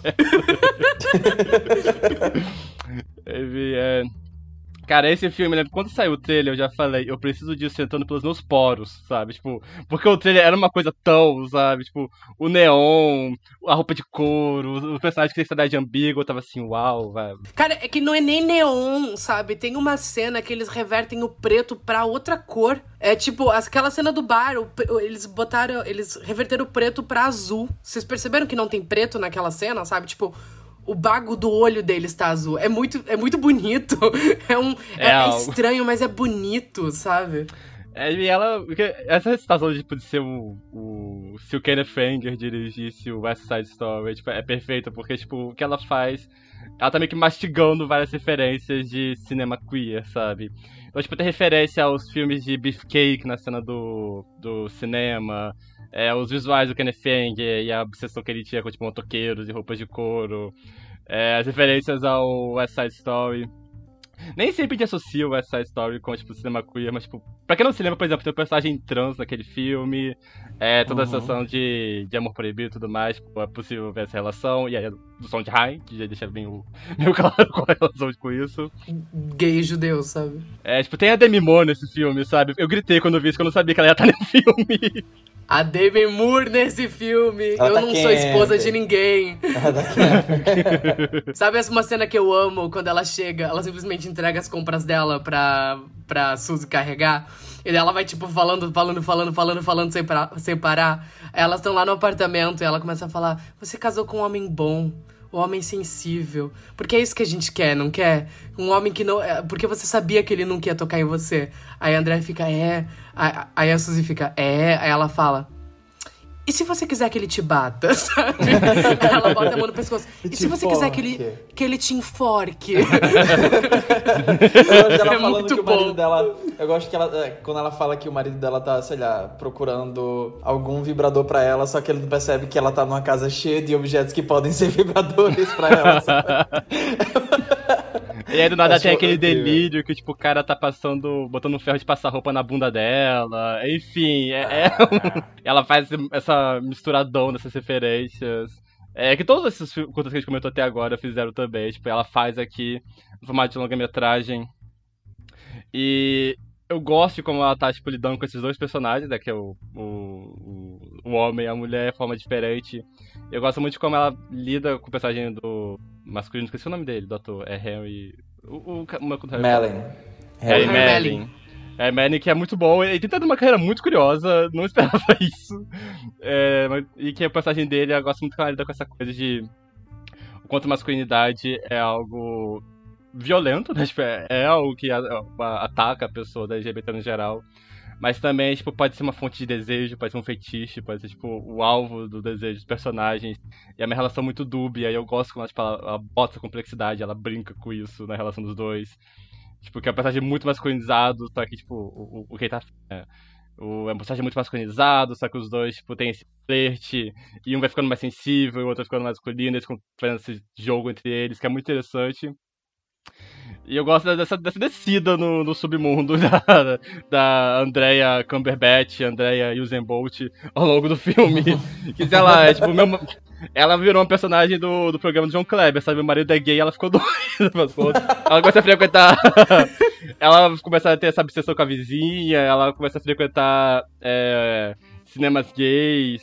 [3.26, 3.74] essa.
[3.76, 4.02] É...
[4.86, 5.64] Cara, esse filme, né?
[5.70, 9.34] Quando saiu o trailer, eu já falei, eu preciso disso entrando pelos meus poros, sabe?
[9.34, 11.84] Tipo, porque o trailer era uma coisa tão, sabe?
[11.84, 13.34] Tipo, o neon,
[13.66, 17.40] a roupa de couro, o personagem que tem cidade ambígua, eu tava assim, uau, velho.
[17.54, 19.56] Cara, é que não é nem neon, sabe?
[19.56, 22.80] Tem uma cena que eles revertem o preto pra outra cor.
[23.00, 24.54] É tipo, aquela cena do bar,
[25.02, 25.84] eles botaram.
[25.84, 27.68] Eles reverteram o preto pra azul.
[27.82, 30.06] Vocês perceberam que não tem preto naquela cena, sabe?
[30.06, 30.34] Tipo.
[30.86, 32.58] O bago do olho deles tá azul.
[32.58, 33.98] É muito, é muito bonito.
[34.48, 34.76] É um.
[34.98, 37.46] É, É é estranho, mas é bonito, sabe?
[37.94, 38.64] É, e ela.
[39.06, 41.36] Essa situação de, tipo, de ser o, o.
[41.48, 45.54] Se o Kenneth Anger dirigisse o West Side Story, tipo, é perfeita, porque, tipo, o
[45.54, 46.28] que ela faz.
[46.78, 50.50] Ela tá meio que mastigando várias referências de cinema queer, sabe?
[50.88, 55.54] Então, tipo, tem referência aos filmes de Beefcake na cena do, do cinema,
[55.92, 59.48] é, os visuais do Kenneth Anger e a obsessão que ele tinha com, tipo, motoqueiros
[59.48, 60.52] e roupas de couro,
[61.08, 63.48] é, as referências ao West Side Story.
[64.36, 67.22] Nem sempre a gente associa o West Side Story com, tipo, cinema queer, mas, tipo,
[67.46, 70.16] pra quem não se lembra, por exemplo, tem um personagem trans naquele filme,
[70.58, 71.10] é, toda a Uhum.
[71.10, 74.76] situação de, de amor proibido e tudo mais, tipo, é possível ver essa relação, e
[74.76, 76.64] aí é do Sondheim, que já deixa bem, o,
[76.98, 78.70] meio claro qual é a relação com isso.
[79.36, 80.40] Gay judeu, sabe?
[80.62, 82.52] É, tipo, tem a Demi Moore nesse filme, sabe?
[82.56, 84.24] Eu gritei quando eu vi isso, que eu não sabia que ela ia estar nesse
[84.24, 85.04] filme.
[85.46, 87.54] A Demi Moore nesse filme.
[87.58, 89.38] Ela eu tá não sou esposa de ninguém.
[89.42, 89.82] Ela tá.
[91.34, 94.84] Sabe essa uma cena que eu amo quando ela chega, ela simplesmente entrega as compras
[94.84, 97.28] dela pra, pra Suzy carregar.
[97.64, 101.06] E ela vai, tipo, falando, falando, falando, falando, falando sem, parar, sem parar.
[101.32, 104.48] Elas estão lá no apartamento e ela começa a falar: Você casou com um homem
[104.48, 104.92] bom.
[105.32, 106.52] Um homem sensível.
[106.76, 108.28] Porque é isso que a gente quer, não quer?
[108.56, 109.20] Um homem que não.
[109.20, 111.50] é, Porque você sabia que ele não queria tocar em você.
[111.80, 112.86] Aí a André fica, é.
[113.56, 114.76] Aí a Suzy fica, é.
[114.76, 115.48] Aí ela fala.
[116.46, 118.36] E se você quiser que ele te bata, sabe?
[119.00, 120.06] Ela bota a mão no pescoço.
[120.22, 122.74] E, se você quiser que ele, que ele te enforque?
[122.84, 123.00] Eu gosto
[124.98, 125.94] dela É falando muito que o marido bom.
[125.94, 126.36] dela.
[126.58, 127.24] Eu gosto que ela.
[127.26, 131.42] é, Quando ela fala que o marido dela tá, sei lá, procurando algum vibrador pra
[131.42, 134.22] ela, só que ele não percebe que ela tá numa casa cheia de objetos que
[134.22, 136.00] podem ser vibradores pra ela.
[136.00, 136.28] sabe?
[138.34, 139.44] E aí do nada Acho tem aquele incrível.
[139.44, 142.70] delírio que, tipo, o cara tá passando, botando um ferro de passar roupa na bunda
[142.70, 143.60] dela.
[143.68, 148.50] Enfim, é, é um- ela faz essa misturadão dessas referências.
[148.94, 151.70] É que todos esses curtas que a gente comentou até agora fizeram também.
[151.70, 152.80] Tipo, ela faz aqui
[153.20, 154.46] no formato de longa-metragem.
[155.72, 156.36] E
[156.68, 159.18] eu gosto de como ela tá, tipo, lidando com esses dois personagens, né?
[159.18, 162.82] Que é o, o, o, homem e a mulher forma diferente.
[163.34, 166.84] Eu gosto muito de como ela lida com o personagem do masculino, esqueci o nome
[166.84, 167.44] dele, do ator.
[167.48, 168.14] É Henry.
[168.44, 169.82] O, o, o meu Melon.
[170.40, 171.30] Harry Harry Melling.
[171.76, 172.84] É, Manning que é muito bom.
[172.84, 175.66] Ele tem tendo uma carreira muito curiosa, não esperava isso.
[176.20, 178.86] É, mas- e que o personagem dele, eu gosto muito que ela lida com essa
[178.86, 179.42] coisa de.
[180.44, 182.62] O quanto a masculinidade é algo
[183.12, 183.84] violento, né?
[183.86, 184.98] Tipo, é, é algo que a-
[185.40, 187.42] a- ataca a pessoa da LGBT no geral.
[188.04, 191.08] Mas também, tipo, pode ser uma fonte de desejo, pode ser um fetiche, pode ser,
[191.08, 193.38] tipo, o alvo do desejo dos personagens.
[193.78, 196.40] E é uma relação muito dúbia, e eu gosto quando tipo, ela, ela bota essa
[196.40, 198.98] complexidade, ela brinca com isso na relação dos dois.
[199.62, 202.60] Tipo, que é um personagem muito masculinizado, só que, tipo, o, o, que tá.
[202.90, 203.06] É,
[203.56, 207.10] o, é um personagem muito masculinizado, só que os dois, tipo, tem esse flerte,
[207.46, 209.66] e um vai ficando mais sensível, e o outro vai ficando mais masculino, eles
[209.98, 212.30] fazendo esse jogo entre eles, que é muito interessante.
[213.66, 216.78] E eu gosto dessa, dessa descida no, no submundo da,
[217.10, 220.20] da Andrea Cumberbatch, Andrea Usain Bolt
[220.54, 221.42] ao longo do filme.
[221.96, 222.98] que, sei lá, é tipo, meu,
[223.54, 226.00] ela virou uma personagem do, do programa do John Kleber, sabe?
[226.00, 227.10] O marido é gay ela ficou doida.
[228.28, 229.16] Ela começa a frequentar.
[230.20, 234.74] ela começa a ter essa obsessão com a vizinha, ela começa a frequentar é,
[235.06, 236.22] cinemas gays.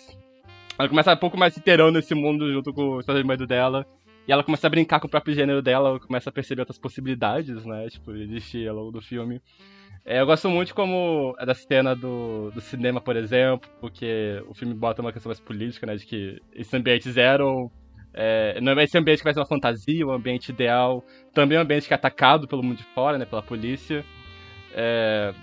[0.78, 3.86] Ela começa um pouco mais se inteirando nesse mundo junto com o marido dela.
[4.28, 6.78] E ela começa a brincar com o próprio gênero dela, ela começa a perceber outras
[6.78, 7.88] possibilidades, né?
[7.90, 9.42] Tipo, existir ao longo do filme.
[10.06, 14.54] É, eu gosto muito como é da cena do, do cinema, por exemplo, porque o
[14.54, 15.96] filme bota uma questão mais política, né?
[15.96, 17.72] De que esses ambientes eram.
[18.14, 21.04] É, não é esse ambiente que vai ser uma fantasia, um ambiente ideal.
[21.34, 23.26] Também é um ambiente que é atacado pelo mundo de fora, né?
[23.26, 24.04] Pela polícia.
[24.74, 25.34] É,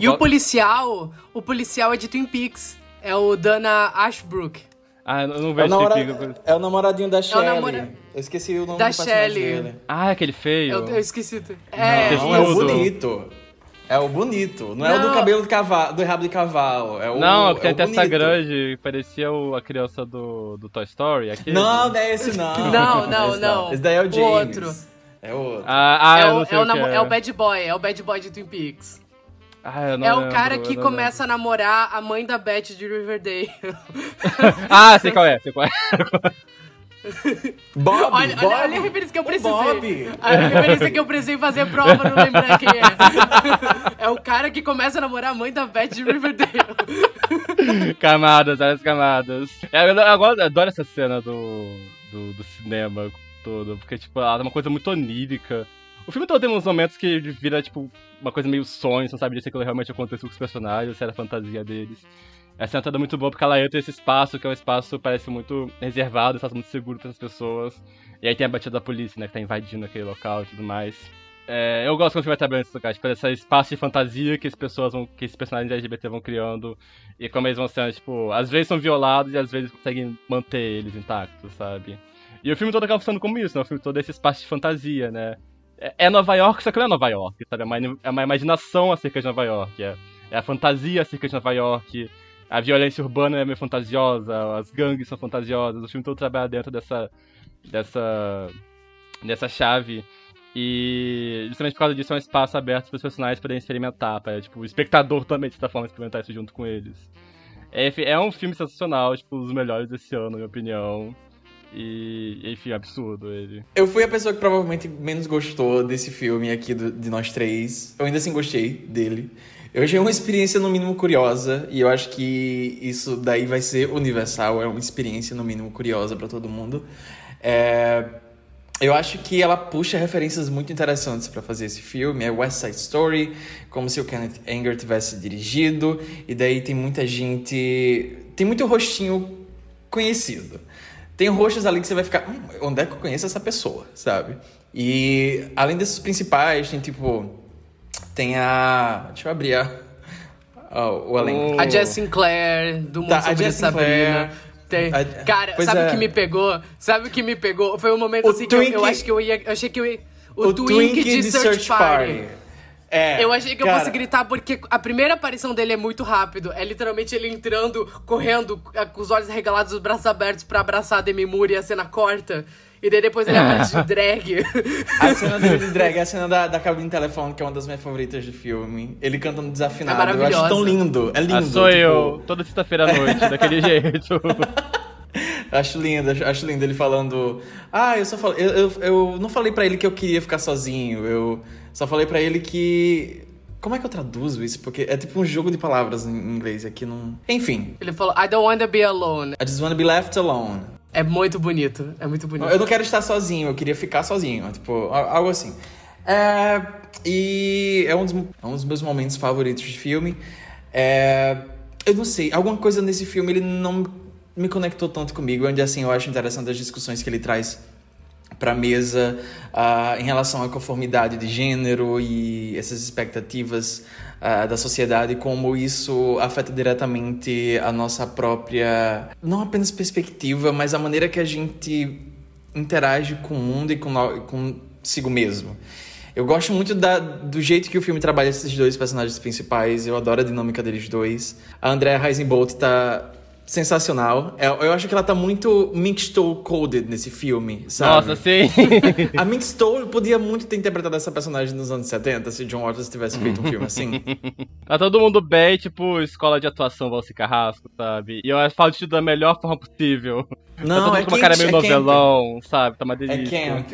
[0.00, 2.78] E o go- policial, o policial é de Twin Peaks.
[3.02, 4.62] É o Dana Ashbrook.
[5.04, 6.34] Ah, eu não É o, vejo namora- filme.
[6.46, 7.46] é o namoradinho da Shelley.
[7.54, 9.62] namora- Eu esqueci o nome Da do personagem Shelley.
[9.62, 9.74] dele.
[9.86, 10.72] Ah, aquele feio.
[10.72, 11.42] Eu, eu esqueci.
[11.72, 13.28] É, não, é o bonito.
[13.86, 14.74] É o bonito.
[14.74, 15.14] Não, é o do Não.
[15.14, 17.02] cabelo de cavalo, do rabo de cavalo.
[17.02, 18.10] É o, Não, é tem a o testa bonito.
[18.10, 21.30] grande, que parecia o- a criança do, do Toy Story.
[21.30, 21.54] Aquele.
[21.54, 22.56] Não, não é esse não.
[22.72, 23.72] Não, não, Esse não.
[23.74, 24.56] Esse daí é o O James.
[24.56, 24.74] outro.
[25.20, 25.64] É o outro.
[25.66, 26.94] Ah, ah, é, eu o, não sei é, o o que é.
[26.94, 29.02] é o bad boy, é o bad boy de Twin Peaks.
[29.64, 32.76] Ah, eu é o lembro, cara eu que começa a namorar a mãe da Beth
[32.76, 33.50] de Riverdale.
[33.62, 33.78] lembro.
[34.68, 35.70] Ah, sei qual é, sei qual é.
[37.76, 38.46] Bob, olha, Bob.
[38.46, 39.50] olha, olha a referência que eu O precisei.
[39.52, 40.08] Bob.
[40.22, 42.82] A referência que eu precisei fazer prova pra não lembrar quem é.
[44.04, 46.50] É o cara que começa a namorar a mãe da Beth de Riverdale.
[48.00, 49.50] camadas, várias camadas.
[49.72, 51.76] É, eu agora adoro essa cena do,
[52.10, 53.10] do, do cinema
[53.42, 55.66] todo, porque, tipo, ela é uma coisa muito onírica.
[56.06, 57.90] O filme todo tem uns momentos que vira, tipo,
[58.24, 61.04] uma coisa meio sonho, você não sabe se aquilo realmente aconteceu com os personagens, se
[61.04, 62.04] era fantasia deles.
[62.56, 64.98] Essa cena toda é muito boa porque ela entra nesse espaço, que é um espaço
[64.98, 67.82] parece muito reservado, espaço muito seguro para as pessoas.
[68.22, 70.62] E aí tem a batida da polícia, né, que tá invadindo aquele local e tudo
[70.62, 70.96] mais.
[71.46, 74.38] É, eu gosto quando o filme vai trabalhando nesse lugar, tipo, esse espaço de fantasia
[74.38, 76.78] que as pessoas vão, que esses personagens LGBT vão criando.
[77.18, 80.78] E como eles vão sendo, tipo, às vezes são violados e às vezes conseguem manter
[80.78, 81.98] eles intactos, sabe?
[82.42, 83.62] E o filme todo acaba funcionando como isso, né?
[83.62, 85.36] O filme todo é esse espaço de fantasia, né?
[85.78, 87.62] É, é Nova York, só que não é Nova York, sabe?
[87.62, 89.82] É uma, é uma imaginação acerca de Nova York.
[89.82, 89.96] É,
[90.30, 92.10] é a fantasia acerca de Nova York.
[92.48, 95.82] A violência urbana é meio fantasiosa, as gangues são fantasiosas.
[95.82, 97.10] O filme todo trabalha dentro dessa.
[97.64, 98.48] dessa.
[99.22, 100.04] dessa chave.
[100.56, 104.40] E justamente por causa disso é um espaço aberto para os personagens poderem experimentar, para
[104.40, 107.10] tipo, o espectador também, de certa forma, experimentar isso junto com eles.
[107.72, 111.14] É, é um filme sensacional, tipo, um dos melhores desse ano, na minha opinião.
[111.76, 113.64] E, enfim, absurdo ele.
[113.74, 117.94] Eu fui a pessoa que provavelmente menos gostou desse filme aqui do- de nós três.
[117.98, 119.30] Eu ainda assim gostei dele.
[119.72, 123.90] Eu achei uma experiência no mínimo curiosa e eu acho que isso daí vai ser
[123.90, 124.62] universal.
[124.62, 126.84] É uma experiência no mínimo curiosa pra todo mundo.
[127.42, 128.04] É,
[128.80, 132.24] Eu acho que ela puxa referências muito interessantes pra fazer esse filme.
[132.24, 133.32] É West Side Story,
[133.70, 136.00] como se o Kenneth Anger tivesse dirigido.
[136.28, 138.16] E daí tem muita gente.
[138.36, 139.38] Tem muito rostinho
[139.88, 140.60] conhecido.
[141.16, 142.28] Tem rostos ali que você vai ficar.
[142.28, 144.36] Hum, onde é que eu conheço essa pessoa, sabe?
[144.74, 147.30] E além desses principais, tem tipo.
[148.14, 149.06] Tem a.
[149.14, 149.70] Deixa eu abrir a,
[150.70, 151.60] a- o elenco.
[151.60, 154.30] A Jess Sinclair, do Mundo Tá, a Sobre Jess Sabrina.
[154.68, 155.90] Tem- A- Cara, pois sabe o é.
[155.90, 156.60] que me pegou?
[156.78, 157.78] Sabe o que me pegou?
[157.78, 159.42] Foi um momento O assim que eu, eu Twink- acho que eu ia.
[159.44, 160.00] Eu achei que eu ia.
[160.36, 162.24] O, Twink, de, Search, Party.
[162.94, 166.04] É, Eu achei que eu cara, fosse gritar porque a primeira aparição dele é muito
[166.04, 166.52] rápido.
[166.52, 170.98] É literalmente ele entrando, correndo, eh, com os olhos regalados, os braços abertos pra abraçar
[170.98, 172.44] a Demi Moore e a cena corta.
[172.80, 174.44] E daí depois ele aparece de drag.
[175.00, 177.52] A cena dele de drag é a cena da, da cabine telefônica, que é uma
[177.52, 178.96] das minhas favoritas do filme.
[179.00, 180.00] Ele cantando desafinado.
[180.12, 181.10] É eu acho tão lindo.
[181.14, 181.34] É lindo.
[181.34, 184.20] Ah, sou tipo, eu, toda sexta-feira à noite, daquele jeito.
[185.50, 187.40] Acho lindo, acho, acho lindo ele falando.
[187.72, 188.44] Ah, eu só falei.
[188.44, 191.06] Eu, eu, eu não falei para ele que eu queria ficar sozinho.
[191.06, 191.42] Eu
[191.74, 193.24] só falei para ele que.
[193.60, 194.60] Como é que eu traduzo isso?
[194.60, 196.64] Porque é tipo um jogo de palavras em inglês.
[196.64, 197.18] Aqui não.
[197.28, 197.76] Enfim.
[197.80, 199.32] Ele falou, I don't want to be alone.
[199.32, 200.60] I just want to be left alone.
[200.92, 201.92] É muito bonito.
[201.98, 202.48] É muito bonito.
[202.48, 204.50] Eu não quero estar sozinho, eu queria ficar sozinho.
[204.52, 205.52] Tipo, algo assim.
[206.06, 206.62] É,
[207.04, 210.16] e é um, dos, é um dos meus momentos favoritos de filme.
[210.72, 211.38] É,
[211.84, 213.84] eu não sei, alguma coisa nesse filme ele não
[214.36, 215.48] me conectou tanto comigo.
[215.48, 217.58] Onde assim eu acho interessante as discussões que ele traz
[218.38, 219.18] para a mesa
[219.52, 223.84] uh, em relação à conformidade de gênero e essas expectativas
[224.20, 230.78] uh, da sociedade, como isso afeta diretamente a nossa própria, não apenas perspectiva, mas a
[230.78, 232.00] maneira que a gente
[232.54, 233.92] interage com o mundo e com
[234.84, 235.56] consigo mesmo.
[236.14, 239.86] Eu gosto muito da, do jeito que o filme trabalha esses dois personagens principais.
[239.86, 241.36] Eu adoro a dinâmica deles dois.
[241.60, 243.10] A Andrea Heisenbolt tá
[243.46, 244.34] sensacional.
[244.38, 248.08] Eu, é, eu acho que ela tá muito Minkstole coded nesse filme, sabe?
[248.08, 248.50] Nossa, sim.
[249.16, 253.18] a Minkstole podia muito ter interpretado essa personagem nos anos 70 se John Waters tivesse
[253.18, 254.02] feito um filme assim.
[254.66, 258.20] tá todo mundo bem, tipo, escola de atuação Valci Carrasco, sabe?
[258.24, 260.26] E eu falo isso da melhor forma possível.
[260.62, 262.50] Não, tá é com uma cara meio é novelão, camp.
[262.50, 262.78] sabe?
[262.78, 263.36] Tá uma delícia.
[263.36, 263.72] É camp.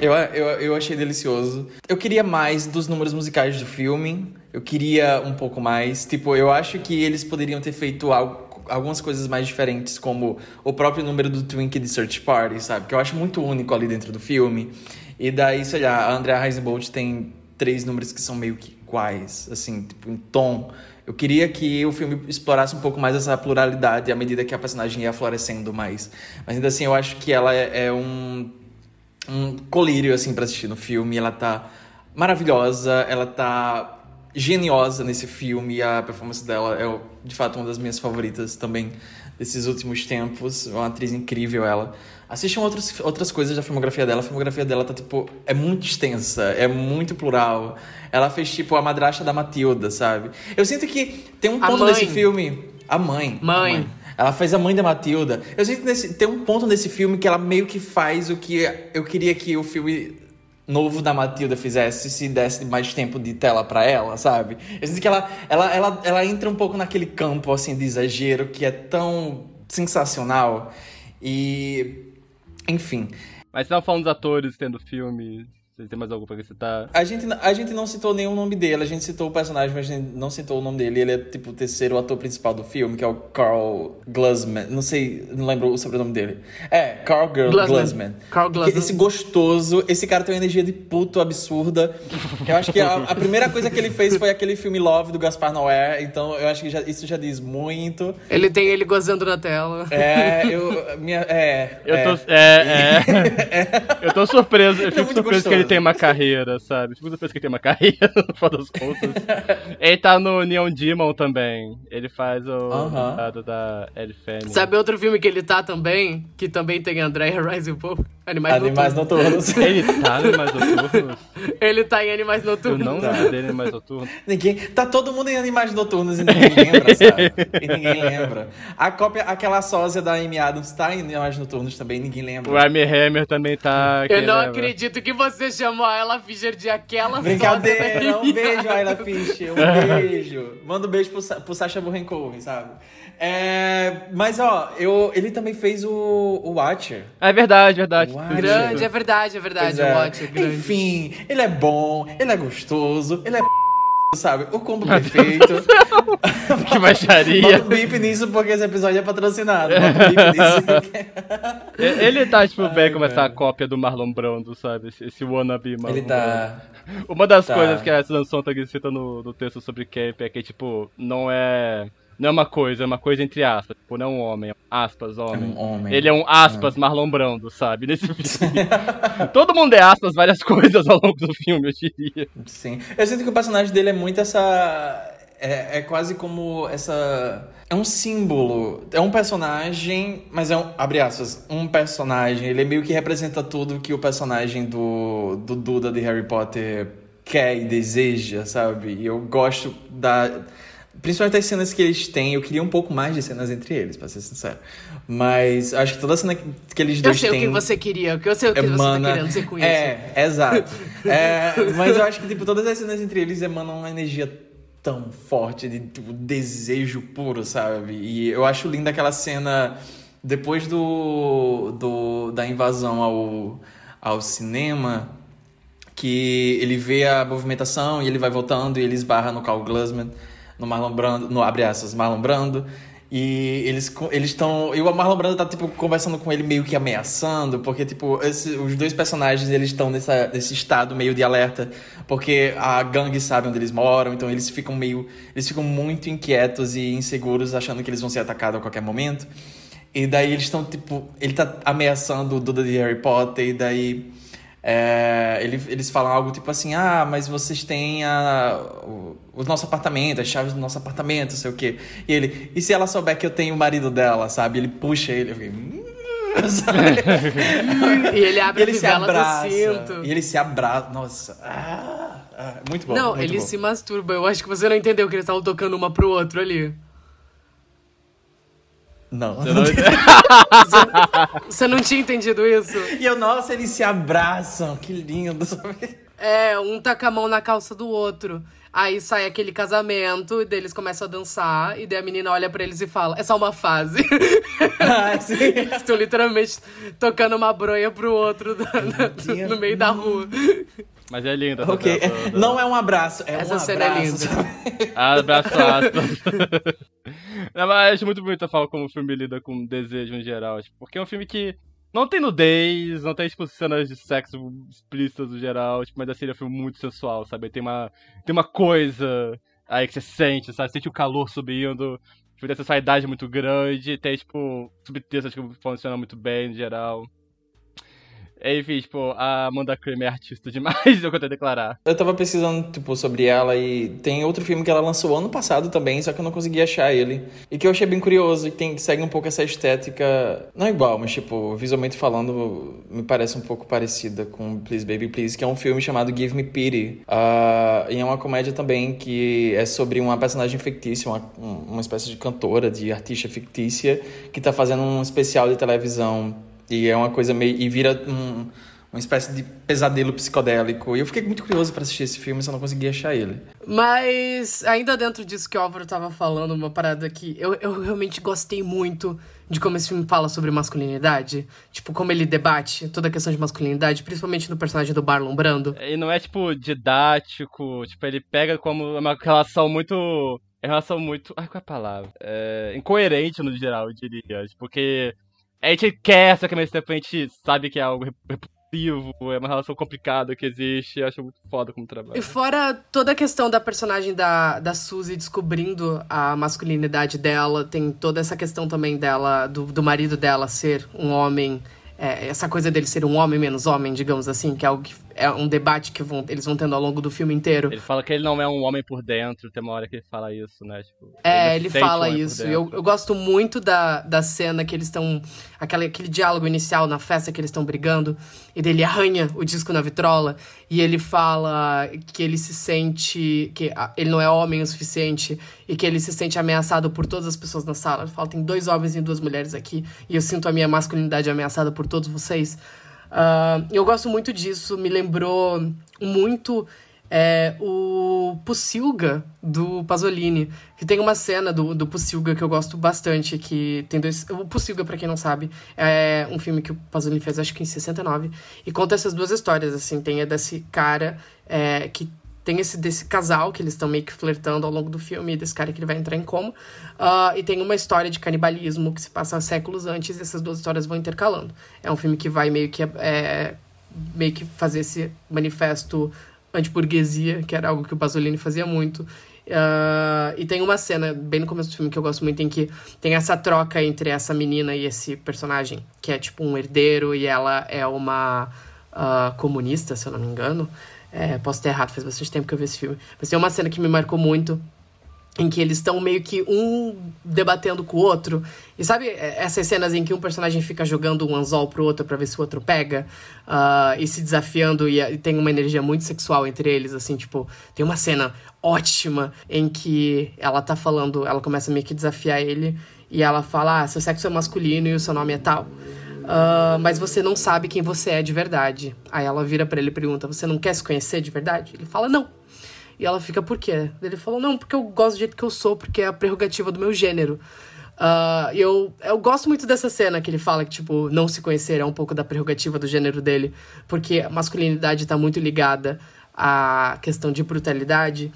[0.00, 1.66] Eu, eu, eu achei delicioso.
[1.88, 4.34] Eu queria mais dos números musicais do filme.
[4.52, 6.04] Eu queria um pouco mais.
[6.06, 10.72] Tipo, eu acho que eles poderiam ter feito algo algumas coisas mais diferentes, como o
[10.72, 12.86] próprio número do Twink de Search Party, sabe?
[12.86, 14.70] Que eu acho muito único ali dentro do filme.
[15.18, 19.48] E daí, sei lá, a Andrea Heisenbolt tem três números que são meio que iguais,
[19.50, 20.70] assim, tipo, em tom.
[21.06, 24.58] Eu queria que o filme explorasse um pouco mais essa pluralidade à medida que a
[24.58, 26.10] personagem ia florescendo mais.
[26.46, 28.50] Mas ainda assim, eu acho que ela é, é um,
[29.28, 31.16] um colírio, assim, para assistir no filme.
[31.16, 31.70] Ela tá
[32.14, 33.97] maravilhosa, ela tá
[34.34, 35.82] geniosa nesse filme.
[35.82, 38.92] A performance dela é, de fato, uma das minhas favoritas também
[39.38, 40.66] desses últimos tempos.
[40.66, 41.94] É uma atriz incrível, ela.
[42.28, 44.20] Assistam outros, outras coisas da filmografia dela.
[44.20, 47.76] A filmografia dela tá, tipo, é muito extensa, é muito plural.
[48.12, 50.30] Ela fez, tipo, a madrasta da Matilda, sabe?
[50.56, 52.64] Eu sinto que tem um ponto nesse filme.
[52.86, 53.38] A mãe.
[53.42, 53.76] Mãe.
[53.76, 53.88] A mãe.
[54.18, 55.40] Ela faz a mãe da Matilda.
[55.56, 58.68] Eu sinto que tem um ponto nesse filme que ela meio que faz o que
[58.92, 60.16] eu queria que o filme
[60.68, 64.58] novo da Matilda fizesse se desse mais tempo de tela para ela, sabe?
[64.80, 68.48] Eu sinto que ela, ela, ela, ela entra um pouco naquele campo assim de exagero
[68.48, 70.72] que é tão sensacional
[71.22, 72.12] e
[72.68, 73.08] enfim.
[73.50, 75.46] Mas você tava falando dos atores tendo filme,
[75.78, 76.90] você tem mais algo pra citar?
[76.92, 79.88] A gente, a gente não citou nenhum nome dele, a gente citou o personagem, mas
[79.88, 81.02] a gente não citou o nome dele.
[81.02, 84.66] Ele é tipo o terceiro ator principal do filme, que é o Carl Glusman.
[84.68, 86.38] Não sei, não lembro o sobrenome dele.
[86.68, 87.66] É, Carl Glusman.
[87.66, 88.14] Glusman.
[88.28, 88.76] Carl Glusman.
[88.76, 91.94] Esse gostoso, esse cara tem uma energia de puto absurda.
[92.44, 95.18] Eu acho que a, a primeira coisa que ele fez foi aquele filme Love do
[95.18, 98.12] Gaspar Noé, então eu acho que já, isso já diz muito.
[98.28, 99.86] Ele tem ele gozando na tela.
[99.92, 100.98] É, eu.
[100.98, 101.82] Minha, é.
[101.86, 102.02] Eu é.
[102.02, 102.18] tô.
[102.26, 103.98] É, é.
[104.08, 105.67] eu tô surpreso, eu é fico surpreso que ele gostoso.
[105.68, 106.94] Tem uma carreira, sabe?
[106.94, 109.10] Fico surpreso que tem uma carreira, no final das contas.
[109.80, 111.78] ele tá no Neon Demon também.
[111.90, 113.14] Ele faz o Aham.
[113.16, 114.48] lado da Ellie Fanning.
[114.48, 116.26] Sabe outro filme que ele tá também?
[116.36, 118.04] Que também tem Andrea Riseborough?
[118.26, 119.48] Animais, Animais Noturnos.
[119.48, 119.56] noturnos.
[119.56, 121.18] Ele tá no Mais Noturnos?
[121.62, 122.84] Ele tá em Animais Eu Noturnos.
[122.86, 124.08] não lembro dele em Mais Noturnos.
[124.26, 127.32] Ninguém, tá todo mundo em Animais Noturnos e ninguém lembra, sabe?
[127.62, 128.50] E ninguém lembra.
[128.76, 132.52] A cópia, aquela sósia da Amy Adams tá em Animais Noturnos também, ninguém lembra.
[132.52, 134.04] O Amy Hammer também tá.
[134.10, 134.50] Eu não lembra?
[134.50, 138.96] acredito que você chamou a Ella Fischer de aquela Brincadeira, sósia da um beijo, Ayla
[138.96, 139.56] Fischer, um
[139.98, 140.52] beijo.
[140.64, 142.70] Manda um beijo pro, Sa- pro Sacha Baron Cohen, sabe?
[143.20, 147.02] É, mas, ó, eu, ele também fez o, o Watcher.
[147.20, 148.12] É verdade, verdade.
[148.12, 148.36] Watcher.
[148.36, 149.80] Grande, é verdade, é verdade.
[149.80, 149.92] É.
[149.92, 150.54] O Watch é grande.
[150.56, 153.40] Enfim, ele é bom, ele é gostoso, ele é
[154.14, 154.46] sabe?
[154.52, 155.46] O combo perfeito.
[156.70, 157.42] Que baixaria.
[157.42, 159.74] Bota um bip nisso porque esse episódio é patrocinado.
[159.74, 161.68] Bota um bip nisso.
[161.78, 164.88] E- Ele tá, tipo, bem como essa cópia do Marlon Brando, sabe?
[164.88, 166.60] Esse, esse wannabe Marlon Ele tá.
[166.86, 167.06] Brando.
[167.08, 167.54] Uma das tá.
[167.54, 171.30] coisas que a Susan Sontag cita no, no texto sobre Camp é que, tipo, não
[171.30, 171.88] é...
[172.18, 173.76] Não é uma coisa, é uma coisa entre aspas.
[173.76, 175.50] Tipo, não é um homem, é aspas, homem.
[175.50, 175.94] um homem.
[175.94, 177.86] Ele é um aspas Marlon Brando, sabe?
[177.86, 178.66] Nesse filme.
[179.32, 182.28] Todo mundo é aspas várias coisas ao longo do filme, eu diria.
[182.46, 182.80] Sim.
[182.96, 185.14] Eu sinto que o personagem dele é muito essa.
[185.40, 187.48] É, é quase como essa.
[187.70, 188.88] É um símbolo.
[188.92, 190.70] É um personagem, mas é um.
[190.76, 191.46] Abre aspas.
[191.48, 192.48] Um personagem.
[192.48, 196.88] Ele meio que representa tudo que o personagem do, do Duda de Harry Potter
[197.24, 198.94] quer e deseja, sabe?
[198.94, 200.42] E eu gosto da.
[201.00, 203.96] Principalmente as cenas que eles têm, eu queria um pouco mais de cenas entre eles,
[203.96, 204.58] pra ser sincero.
[205.06, 206.42] Mas acho que toda cena que
[206.74, 207.40] que eles Eu dois sei o têm.
[207.42, 209.66] que você queria, eu sei o que você tá emana- querendo dizer com isso.
[209.66, 210.70] É, exato.
[211.06, 214.30] É, mas eu acho que tipo, todas as cenas entre eles emanam uma energia
[214.82, 217.92] tão forte de tipo, desejo puro, sabe?
[217.94, 219.76] E eu acho linda aquela cena
[220.22, 223.60] depois do, do da invasão ao,
[224.00, 225.08] ao cinema,
[225.94, 230.10] que ele vê a movimentação e ele vai voltando e ele esbarra no Carl Glusman,
[230.58, 232.66] no Marlon Brando, no abre aspas, Marlon Brando,
[233.10, 234.74] e eles eles estão.
[234.74, 238.50] E o Marlon Brando tá, tipo, conversando com ele meio que ameaçando, porque, tipo, esse,
[238.50, 241.70] os dois personagens eles estão nesse estado meio de alerta,
[242.06, 245.06] porque a gangue sabe onde eles moram, então eles ficam meio.
[245.34, 249.26] Eles ficam muito inquietos e inseguros, achando que eles vão ser atacados a qualquer momento.
[249.94, 251.08] E daí eles estão, tipo.
[251.18, 254.17] Ele tá ameaçando o Duda de Harry Potter, e daí.
[254.62, 259.66] É, ele, eles falam algo tipo assim: ah, mas vocês têm a, o, o, nosso
[259.66, 261.78] apartamento, as chaves do nosso apartamento, sei o quê.
[262.06, 264.58] E ele, e se ela souber que eu tenho o marido dela, sabe?
[264.58, 265.50] Ele puxa ele, eu fiquei.
[265.50, 265.84] Hum",
[268.14, 270.04] e ele abre e ele a se abraça, cinto.
[270.04, 270.90] E ele se abraça.
[270.90, 271.38] Nossa.
[271.42, 272.94] Ah, ah, muito bom.
[272.94, 273.44] Não, muito ele bom.
[273.44, 274.14] se masturba.
[274.14, 276.74] Eu acho que você não entendeu que eles estavam tocando uma pro outro ali.
[279.10, 279.36] Não.
[279.36, 279.64] Você não-
[281.48, 282.76] Você não tinha entendido isso?
[282.98, 285.98] E eu, nossa, eles se abraçam, que lindo, sabe?
[286.18, 288.42] É, um taca a mão na calça do outro.
[288.70, 292.50] Aí sai aquele casamento, e daí eles começam a dançar, e daí a menina olha
[292.50, 294.04] pra eles e fala: É só uma fase.
[294.78, 295.34] Ah, sim.
[295.40, 296.58] Eles estão literalmente
[296.98, 300.28] tocando uma bronha pro outro da- na- no meio da rua.
[301.10, 301.62] Mas é lindo.
[301.62, 302.30] essa Ok, toda.
[302.38, 304.04] não é um abraço, é Essa um cena é abraço.
[304.04, 304.16] linda.
[304.18, 304.92] sabe?
[304.94, 306.22] Abraço aspas.
[307.54, 310.60] Não, mas acho muito bonito a forma como o filme lida com desejo em geral.
[310.62, 311.56] Tipo, porque é um filme que
[311.94, 314.36] não tem nudez, não tem, tipo, cenas de sexo
[314.70, 317.48] explícitas no geral, tipo, mas assim, ele é um filme muito sensual, sabe?
[317.48, 317.90] Tem uma,
[318.26, 320.68] tem uma coisa aí que você sente, sabe?
[320.68, 321.98] Você sente o calor subindo,
[322.34, 327.06] tipo, tem sensualidade muito grande, tem, tipo, subtextos que funcionam muito bem no geral.
[328.44, 331.78] Enfim, tipo, a Amanda Cream é artista demais, eu a declarar.
[331.84, 335.70] Eu tava pesquisando, tipo, sobre ela e tem outro filme que ela lançou ano passado
[335.70, 337.22] também, só que eu não consegui achar ele.
[337.50, 340.70] E que eu achei bem curioso e tem, segue um pouco essa estética, não é
[340.70, 345.44] igual, mas, tipo, visualmente falando, me parece um pouco parecida com Please Baby Please, que
[345.44, 347.02] é um filme chamado Give Me Pity.
[347.08, 351.80] Ah, e é uma comédia também que é sobre uma personagem fictícia, uma, um- uma
[351.80, 354.00] espécie de cantora, de artista fictícia,
[354.32, 356.36] que tá fazendo um especial de televisão.
[356.70, 357.56] E é uma coisa meio.
[357.56, 358.46] E vira um,
[358.92, 360.96] uma espécie de pesadelo psicodélico.
[360.96, 363.40] E eu fiquei muito curioso pra assistir esse filme, só não consegui achar ele.
[363.66, 368.20] Mas, ainda dentro disso que o Álvaro tava falando, uma parada que eu, eu realmente
[368.20, 371.46] gostei muito de como esse filme fala sobre masculinidade.
[371.70, 375.76] Tipo, como ele debate toda a questão de masculinidade, principalmente no personagem do Marlon Brando.
[375.80, 380.40] E não é, tipo, didático, tipo, ele pega como uma relação muito.
[380.62, 381.34] É uma relação muito.
[381.36, 382.10] Ai, qual é a palavra?
[382.20, 384.46] É, incoerente no geral, eu diria.
[384.46, 385.14] Tipo, Porque
[385.60, 389.48] a gente quer, só que tempo a gente sabe que é algo repulsivo, é uma
[389.48, 391.00] relação complicada que existe.
[391.00, 392.18] Eu acho muito foda como trabalho.
[392.18, 397.90] E fora toda a questão da personagem da, da Suzy descobrindo a masculinidade dela, tem
[397.90, 401.62] toda essa questão também dela, do, do marido dela ser um homem.
[401.98, 404.94] é, essa coisa dele ser um homem menos homem, digamos assim, que é algo que
[405.18, 407.72] é um debate que vão, eles vão tendo ao longo do filme inteiro.
[407.72, 410.04] Ele fala que ele não é um homem por dentro, tem uma hora que ele
[410.08, 410.80] fala isso, né?
[410.82, 412.42] Tipo, É, ele um fala por isso.
[412.44, 415.20] Eu, eu gosto muito da, da cena que eles estão.
[415.58, 418.16] Aquele, aquele diálogo inicial na festa que eles estão brigando.
[418.54, 420.36] E dele arranha o disco na vitrola.
[420.70, 423.50] E ele fala que ele se sente.
[423.54, 425.38] que ah, ele não é homem o suficiente.
[425.66, 428.04] E que ele se sente ameaçado por todas as pessoas na sala.
[428.04, 429.84] Ele fala: tem dois homens e duas mulheres aqui.
[430.08, 432.56] E eu sinto a minha masculinidade ameaçada por todos vocês.
[433.10, 434.76] Ah, eu gosto muito disso.
[434.76, 436.66] Me lembrou muito
[437.10, 440.50] é o Pussilga do Pasolini.
[440.76, 444.26] Que tem uma cena do, do Pussilga que eu gosto bastante, que tem dois...
[444.30, 447.62] O Pussilga, pra quem não sabe, é um filme que o Pasolini fez, acho que
[447.62, 448.30] em 69,
[448.66, 450.00] e conta essas duas histórias, assim.
[450.00, 452.08] Tem a desse cara é, que
[452.48, 455.54] tem esse desse casal que eles estão meio que flertando ao longo do filme, desse
[455.54, 456.54] cara que ele vai entrar em coma.
[456.98, 460.56] Ah, e tem uma história de canibalismo que se passa séculos antes, e essas duas
[460.56, 461.52] histórias vão intercalando.
[461.82, 462.82] É um filme que vai meio que...
[462.82, 463.54] É,
[464.14, 466.10] meio que fazer esse manifesto
[466.54, 469.06] antiburguesia, que era algo que o Pasolini fazia muito.
[469.50, 472.48] Ah, e tem uma cena bem no começo do filme que eu gosto muito em
[472.48, 477.14] que tem essa troca entre essa menina e esse personagem, que é tipo um herdeiro
[477.14, 478.48] e ela é uma
[478.90, 480.66] ah, comunista, se eu não me engano.
[481.12, 482.98] É, posso ter errado, faz bastante tempo que eu vi esse filme.
[483.18, 484.60] Mas tem uma cena que me marcou muito,
[485.38, 488.42] em que eles estão meio que um debatendo com o outro.
[488.76, 492.16] E sabe essas cenas em que um personagem fica jogando um anzol pro outro pra
[492.16, 493.06] ver se o outro pega?
[493.46, 497.48] Ah, e se desafiando e, e tem uma energia muito sexual entre eles, assim, tipo...
[497.74, 501.26] Tem uma cena ótima em que ela tá falando...
[501.26, 502.76] Ela começa meio que desafiar ele
[503.08, 503.82] e ela fala...
[503.82, 505.68] Ah, seu sexo é masculino e o seu nome é tal.
[506.30, 508.94] Ah, mas você não sabe quem você é de verdade.
[509.10, 511.72] Aí ela vira pra ele e pergunta: Você não quer se conhecer de verdade?
[511.74, 512.28] Ele fala: Não.
[512.98, 513.90] E ela fica: Por quê?
[514.02, 516.70] Ele falou: Não, porque eu gosto do jeito que eu sou, porque é a prerrogativa
[516.70, 517.40] do meu gênero.
[517.96, 521.80] Uh, eu, eu gosto muito dessa cena que ele fala que, tipo, não se conhecer
[521.80, 523.52] é um pouco da prerrogativa do gênero dele,
[523.88, 525.98] porque a masculinidade tá muito ligada
[526.32, 528.30] à questão de brutalidade.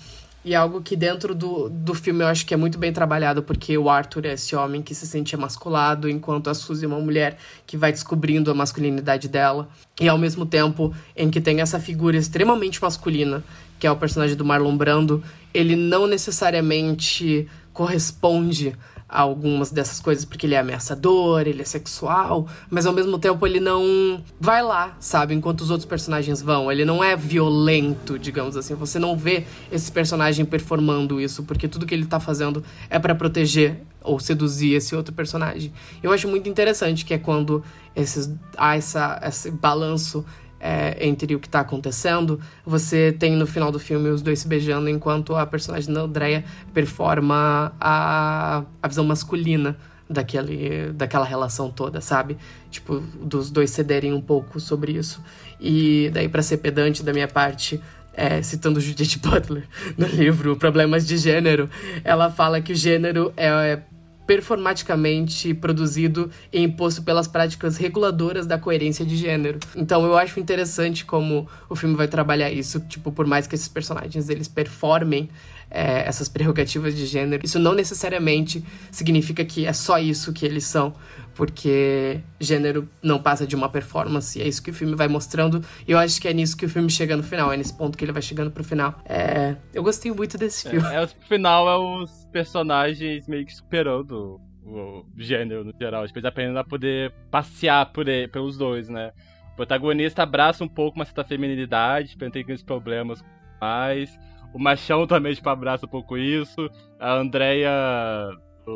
[0.45, 3.79] E algo que dentro do, do filme eu acho que é muito bem trabalhado, porque
[3.79, 7.39] o Arthur é esse homem que se sente emasculado, enquanto a Suzy é uma mulher
[7.65, 9.69] que vai descobrindo a masculinidade dela.
[10.01, 13.45] E ao mesmo tempo em que tem essa figura extremamente masculina,
[13.79, 15.23] que é o personagem do Marlon Brando,
[15.55, 18.77] ele não necessariamente corresponde
[19.13, 23.61] algumas dessas coisas porque ele é ameaçador, ele é sexual, mas ao mesmo tempo ele
[23.61, 25.35] não vai lá, sabe?
[25.35, 26.73] Enquanto os outros personagens vão.
[26.73, 28.75] Ele não é violento, digamos assim.
[28.75, 33.15] Você não vê esse personagem performando isso, porque tudo que ele tá fazendo é para
[33.15, 35.73] proteger ou seduzir esse outro personagem.
[36.03, 37.63] Eu acho muito interessante que é quando
[37.95, 40.25] esses, há essa, esse balanço
[40.63, 44.47] é, entre o que está acontecendo, você tem no final do filme os dois se
[44.47, 49.77] beijando enquanto a personagem da Andrea performa a, a visão masculina
[50.09, 52.39] daquele, daquela relação toda, sabe?
[52.71, 55.21] Tipo, dos dois cederem um pouco sobre isso.
[55.61, 57.81] E daí, para ser pedante da minha parte,
[58.15, 59.67] é, citando Judith Butler
[59.99, 61.69] no livro Problemas de Gênero,
[62.05, 63.81] ela fala que o gênero é
[64.27, 69.59] performaticamente produzido e imposto pelas práticas reguladoras da coerência de gênero.
[69.75, 73.69] Então eu acho interessante como o filme vai trabalhar isso, tipo, por mais que esses
[73.69, 75.29] personagens eles performem
[75.71, 80.65] é, essas prerrogativas de gênero, isso não necessariamente significa que é só isso que eles
[80.65, 80.95] são,
[81.35, 85.93] porque gênero não passa de uma performance, é isso que o filme vai mostrando, e
[85.93, 88.05] eu acho que é nisso que o filme chega no final, é nesse ponto que
[88.05, 88.95] ele vai chegando pro final.
[89.05, 90.87] É, eu gostei muito desse filme.
[90.89, 96.19] É, é, o final é os personagens meio que superando o gênero no geral, tipo,
[96.19, 99.13] eles aprendendo a poder passear por ele, pelos dois, né?
[99.53, 103.23] O protagonista abraça um pouco uma certa feminilidade, tipo, tem aqueles problemas
[103.61, 104.19] mais
[104.53, 106.71] o Machão também, tipo, abraça um pouco isso.
[107.01, 107.71] A Andrea,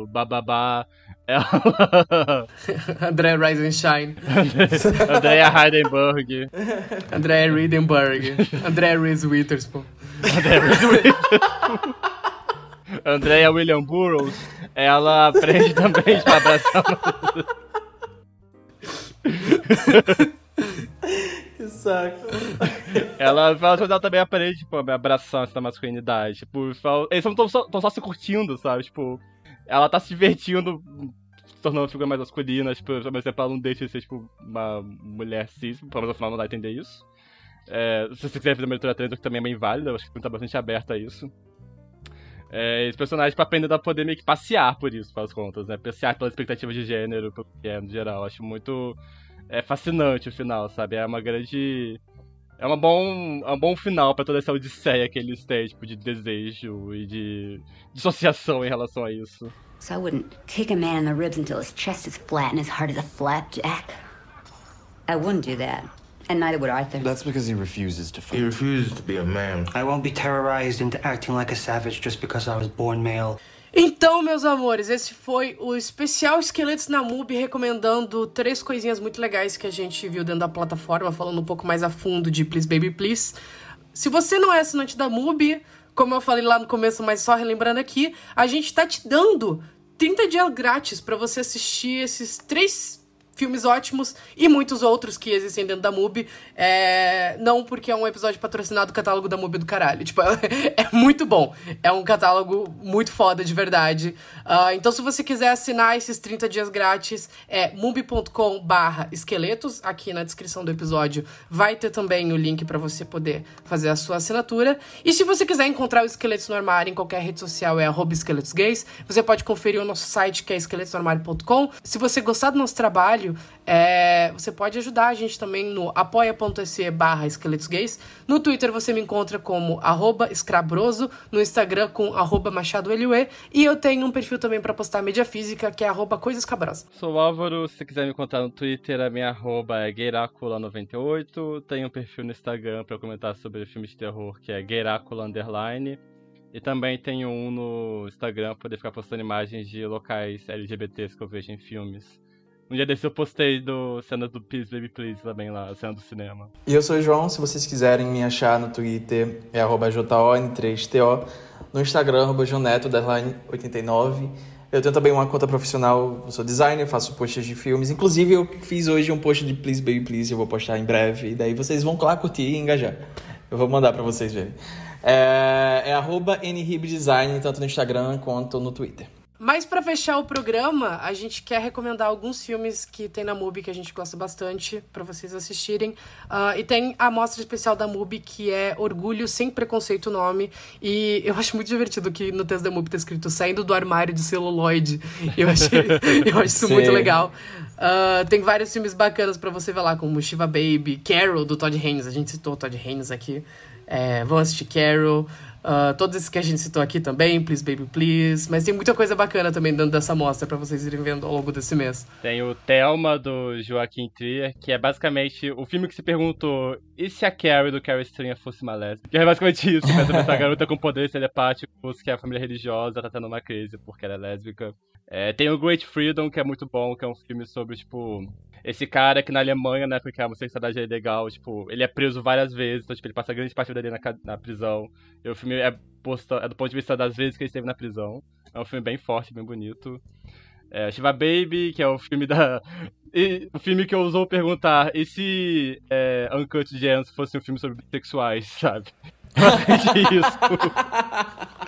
[0.07, 0.85] Bababá,
[1.27, 2.47] ela.
[3.01, 4.15] Andrea Reisenstein.
[5.09, 6.49] Andrea Heidenberg.
[7.11, 8.35] Andrea Riedenberg.
[8.65, 9.85] Andrea Reese Witherspoon.
[10.23, 11.95] Andrea Reese Witherspoon.
[13.05, 16.83] Andrea William Burroughs, ela aprende também tipo, a abraçar.
[21.57, 22.27] Que saco.
[23.19, 26.39] Ela fala que ela também aprende, tipo, abraçar essa masculinidade.
[26.39, 26.71] Tipo,
[27.11, 28.83] eles estão só, só se curtindo, sabe?
[28.83, 29.19] Tipo,
[29.67, 30.81] ela tá se divertindo,
[31.45, 34.29] se tornando uma figura mais masculina, tipo, mesmo tempo ela não deixa de ser, tipo,
[34.39, 37.05] uma mulher cis, pelo menos no final não dá a entender isso.
[37.67, 40.19] É, se você quiser fazer uma leitura trans, que também é bem válida, acho que
[40.19, 41.31] tá bastante aberta a isso.
[42.49, 45.75] É, os personagens pra aprender a poder meio que passear por isso, pelas contas, né?
[45.75, 48.23] Passear pelas expectativas de gênero, pelo que é, no geral.
[48.23, 48.95] Acho muito
[49.49, 50.95] é fascinante o final, sabe?
[50.95, 51.99] É uma grande.
[52.59, 55.85] É uma bom, é um bom final para toda essa odisseia que eles têm, tipo,
[55.85, 57.61] de desejo e de
[57.93, 59.51] dissociação em relação a isso.
[59.79, 62.59] So I wouldn't kick a man in the ribs until his chest is flat and
[62.59, 63.93] his heart is a flapjack.
[65.07, 65.83] I wouldn't do that.
[66.29, 66.97] And neither would Arthur.
[66.97, 68.39] That's because he refuses to fight.
[68.39, 69.67] He refuses to be a man.
[69.73, 73.39] I won't be terrorized into acting like a savage just because I was born male.
[73.79, 79.55] Então, meus amores, esse foi o especial Esqueletos na MUBI recomendando três coisinhas muito legais
[79.55, 82.67] que a gente viu dentro da plataforma, falando um pouco mais a fundo de Please
[82.67, 83.35] Baby Please.
[83.93, 85.61] Se você não é assinante da MUBI,
[85.93, 89.63] como eu falei lá no começo, mas só relembrando aqui, a gente tá te dando
[89.95, 92.96] 30 dias grátis para você assistir esses três
[93.37, 96.27] filmes ótimos e muitos outros que existem dentro da MUBI.
[96.55, 97.37] É...
[97.39, 100.03] Não porque é um episódio patrocinado do catálogo da MUBI do caralho.
[100.03, 100.21] Tipo,
[100.75, 101.53] é muito bom.
[101.81, 104.15] É um catálogo muito foda, de verdade.
[104.45, 109.79] Uh, então, se você quiser assinar esses 30 dias grátis, é mubi.com barra esqueletos.
[109.83, 113.95] Aqui na descrição do episódio vai ter também o link para você poder fazer a
[113.95, 114.79] sua assinatura.
[115.05, 118.13] E se você quiser encontrar o Esqueletos no Armário em qualquer rede social, é arroba
[118.13, 118.85] esqueletosgays.
[119.07, 121.69] Você pode conferir o nosso site, que é esqueletosnoarmário.com.
[121.83, 125.91] Se você gostar do nosso trabalho, trabalho, é, você pode ajudar a gente também no
[125.93, 127.99] apoia.se barra esqueletos gays.
[128.27, 132.53] No Twitter você me encontra como arroba escrabroso, no Instagram com arroba
[133.53, 136.87] e eu tenho um perfil também para postar mídia física, que é arroba coisas cabrosas.
[136.91, 141.89] Sou Álvaro, se quiser me encontrar no Twitter, a minha arroba é gueracula98, tenho um
[141.89, 145.99] perfil no Instagram para comentar sobre filmes de terror, que é gueracula underline.
[146.53, 151.21] E também tenho um no Instagram para poder ficar postando imagens de locais LGBTs que
[151.21, 152.19] eu vejo em filmes.
[152.69, 156.01] Um dia desse eu postei do cena do Please Baby Please também lá, cena do
[156.01, 156.49] cinema.
[156.67, 161.27] E eu sou o João, se vocês quiserem me achar no Twitter é JON3TO,
[161.73, 164.29] no Instagram joneto89.
[164.69, 167.89] Eu tenho também uma conta profissional, eu sou designer, faço posts de filmes.
[167.89, 171.29] Inclusive eu fiz hoje um post de Please Baby Please, eu vou postar em breve,
[171.29, 172.95] e daí vocês vão lá curtir e engajar.
[173.49, 174.53] Eu vou mandar para vocês verem.
[175.01, 179.07] É, é arroba NRibDesign, tanto no Instagram quanto no Twitter.
[179.39, 183.61] Mas para fechar o programa, a gente quer recomendar alguns filmes que tem na MUBI
[183.61, 185.91] que a gente gosta bastante para vocês assistirem.
[186.25, 190.49] Uh, e tem a mostra especial da MUBI que é Orgulho Sem Preconceito o nome.
[190.81, 194.13] E eu acho muito divertido que no texto da MUBI tá escrito saindo do armário
[194.13, 194.99] de celuloide.
[195.37, 195.85] Eu, achei,
[196.25, 196.73] eu acho isso Sim.
[196.73, 197.31] muito legal.
[197.77, 201.77] Uh, tem vários filmes bacanas para você ver lá, como Shiva Baby, Carol, do Todd
[201.77, 202.07] Haynes.
[202.07, 203.43] A gente citou o Todd Haynes aqui.
[203.85, 205.27] É, vão assistir Carol.
[205.67, 208.49] Uh, todos esses que a gente citou aqui também, Please Baby Please.
[208.49, 211.51] Mas tem muita coisa bacana também dentro dessa mostra para vocês irem vendo ao longo
[211.51, 212.07] desse mês.
[212.21, 217.09] Tem o Thelma, do Joaquim Trier, que é basicamente o filme que se perguntou e
[217.09, 219.09] se a Carrie do Carrie Stringer fosse uma lésbica?
[219.09, 223.27] Que é basicamente isso, essa garota com poderes telepáticos, que a família religiosa tá tendo
[223.27, 224.73] uma crise porque ela é lésbica.
[225.09, 228.21] É, tem o Great Freedom, que é muito bom, que é um filme sobre, tipo,
[228.67, 232.21] esse cara que na Alemanha, né, porque a homossexualidade é legal, tipo, ele é preso
[232.21, 234.91] várias vezes, então, tipo, ele passa grande parte da vida dele na, na prisão.
[235.23, 237.65] E o filme é, posto, é do ponto de vista das vezes que ele esteve
[237.65, 238.21] na prisão.
[238.53, 240.01] É um filme bem forte, bem bonito.
[240.69, 242.61] É, Shiva Baby, que é o filme da.
[243.13, 247.57] E, o filme que eu usou perguntar, e se é, Uncut Gems fosse um filme
[247.57, 248.91] sobre bissexuais, sabe?
[250.11, 250.37] isso.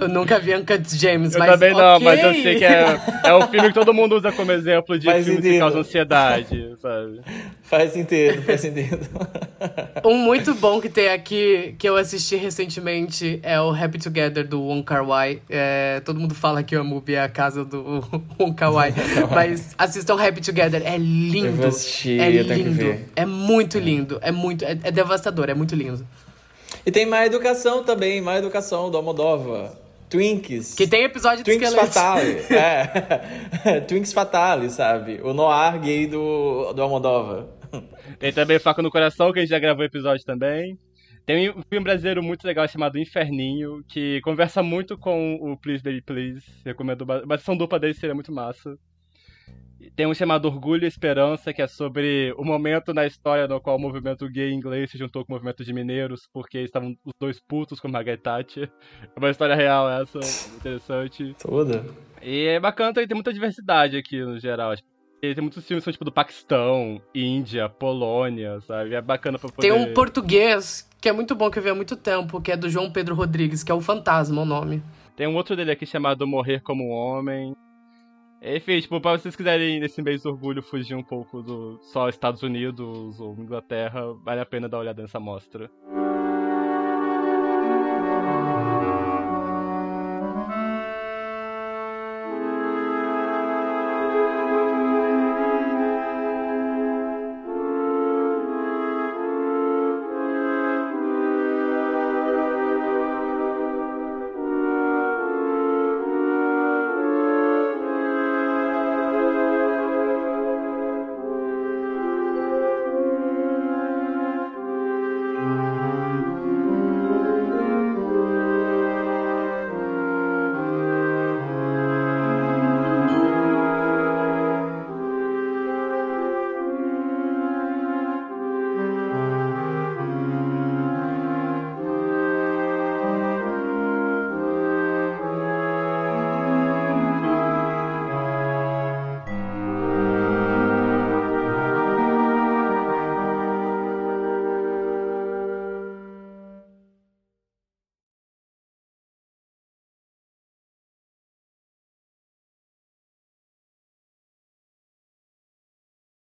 [0.00, 1.48] Eu nunca vi Uncut James, eu mas.
[1.48, 2.04] Eu também não, okay.
[2.04, 5.04] mas eu sei que é, é um filme que todo mundo usa como exemplo de
[5.06, 7.20] faz filme que causa ansiedade, sabe?
[7.62, 8.98] Faz sentido, faz sentido.
[10.02, 14.62] Um muito bom que tem aqui, que eu assisti recentemente, é o Happy Together do
[14.62, 15.42] Wong Kar Wai.
[15.50, 18.02] É, todo mundo fala que o Mubi é a casa do
[18.40, 18.94] Wong Kar Wai,
[19.30, 21.46] mas assistam Happy Together, é lindo.
[21.46, 25.54] Eu vou assistir, é eu lindo, é muito lindo, é muito, é, é devastador, é
[25.54, 26.06] muito lindo.
[26.86, 29.72] E tem Má Educação também, Má Educação do Almodóvar.
[30.10, 30.74] Twinks.
[30.74, 32.36] Que tem episódio Twinks do Fatale.
[32.50, 33.80] é.
[33.86, 35.20] Twinks Fatale, sabe?
[35.22, 37.46] O noir gay do, do Almodóvar.
[38.18, 40.76] Tem também Faca no Coração, que a gente já gravou episódio também.
[41.24, 46.02] Tem um filme brasileiro muito legal chamado Inferninho, que conversa muito com o Please Baby
[46.02, 46.44] Please.
[46.64, 47.06] Recomendo.
[47.10, 48.76] A sessão dupla dele seria muito massa.
[49.96, 53.76] Tem um chamado Orgulho e Esperança, que é sobre o momento na história no qual
[53.76, 57.38] o movimento gay inglês se juntou com o movimento de mineiros, porque estavam os dois
[57.38, 58.70] putos com Margaret Thatcher.
[59.02, 60.18] É uma história real essa,
[60.56, 61.34] interessante.
[61.38, 61.84] Toda.
[62.22, 64.74] E é bacana, tem muita diversidade aqui no geral.
[65.22, 68.94] E tem muitos filmes que são tipo do Paquistão, Índia, Polônia, sabe?
[68.94, 69.68] É bacana pra poder...
[69.68, 72.56] Tem um português que é muito bom, que eu vi há muito tempo, que é
[72.56, 74.82] do João Pedro Rodrigues, que é o Fantasma, o nome.
[75.14, 77.54] Tem um outro dele aqui chamado Morrer como um Homem.
[78.42, 82.42] Enfim, tipo, pra vocês quiserem nesse mês do orgulho fugir um pouco do só Estados
[82.42, 85.70] Unidos ou Inglaterra, vale a pena dar uma olhada nessa mostra.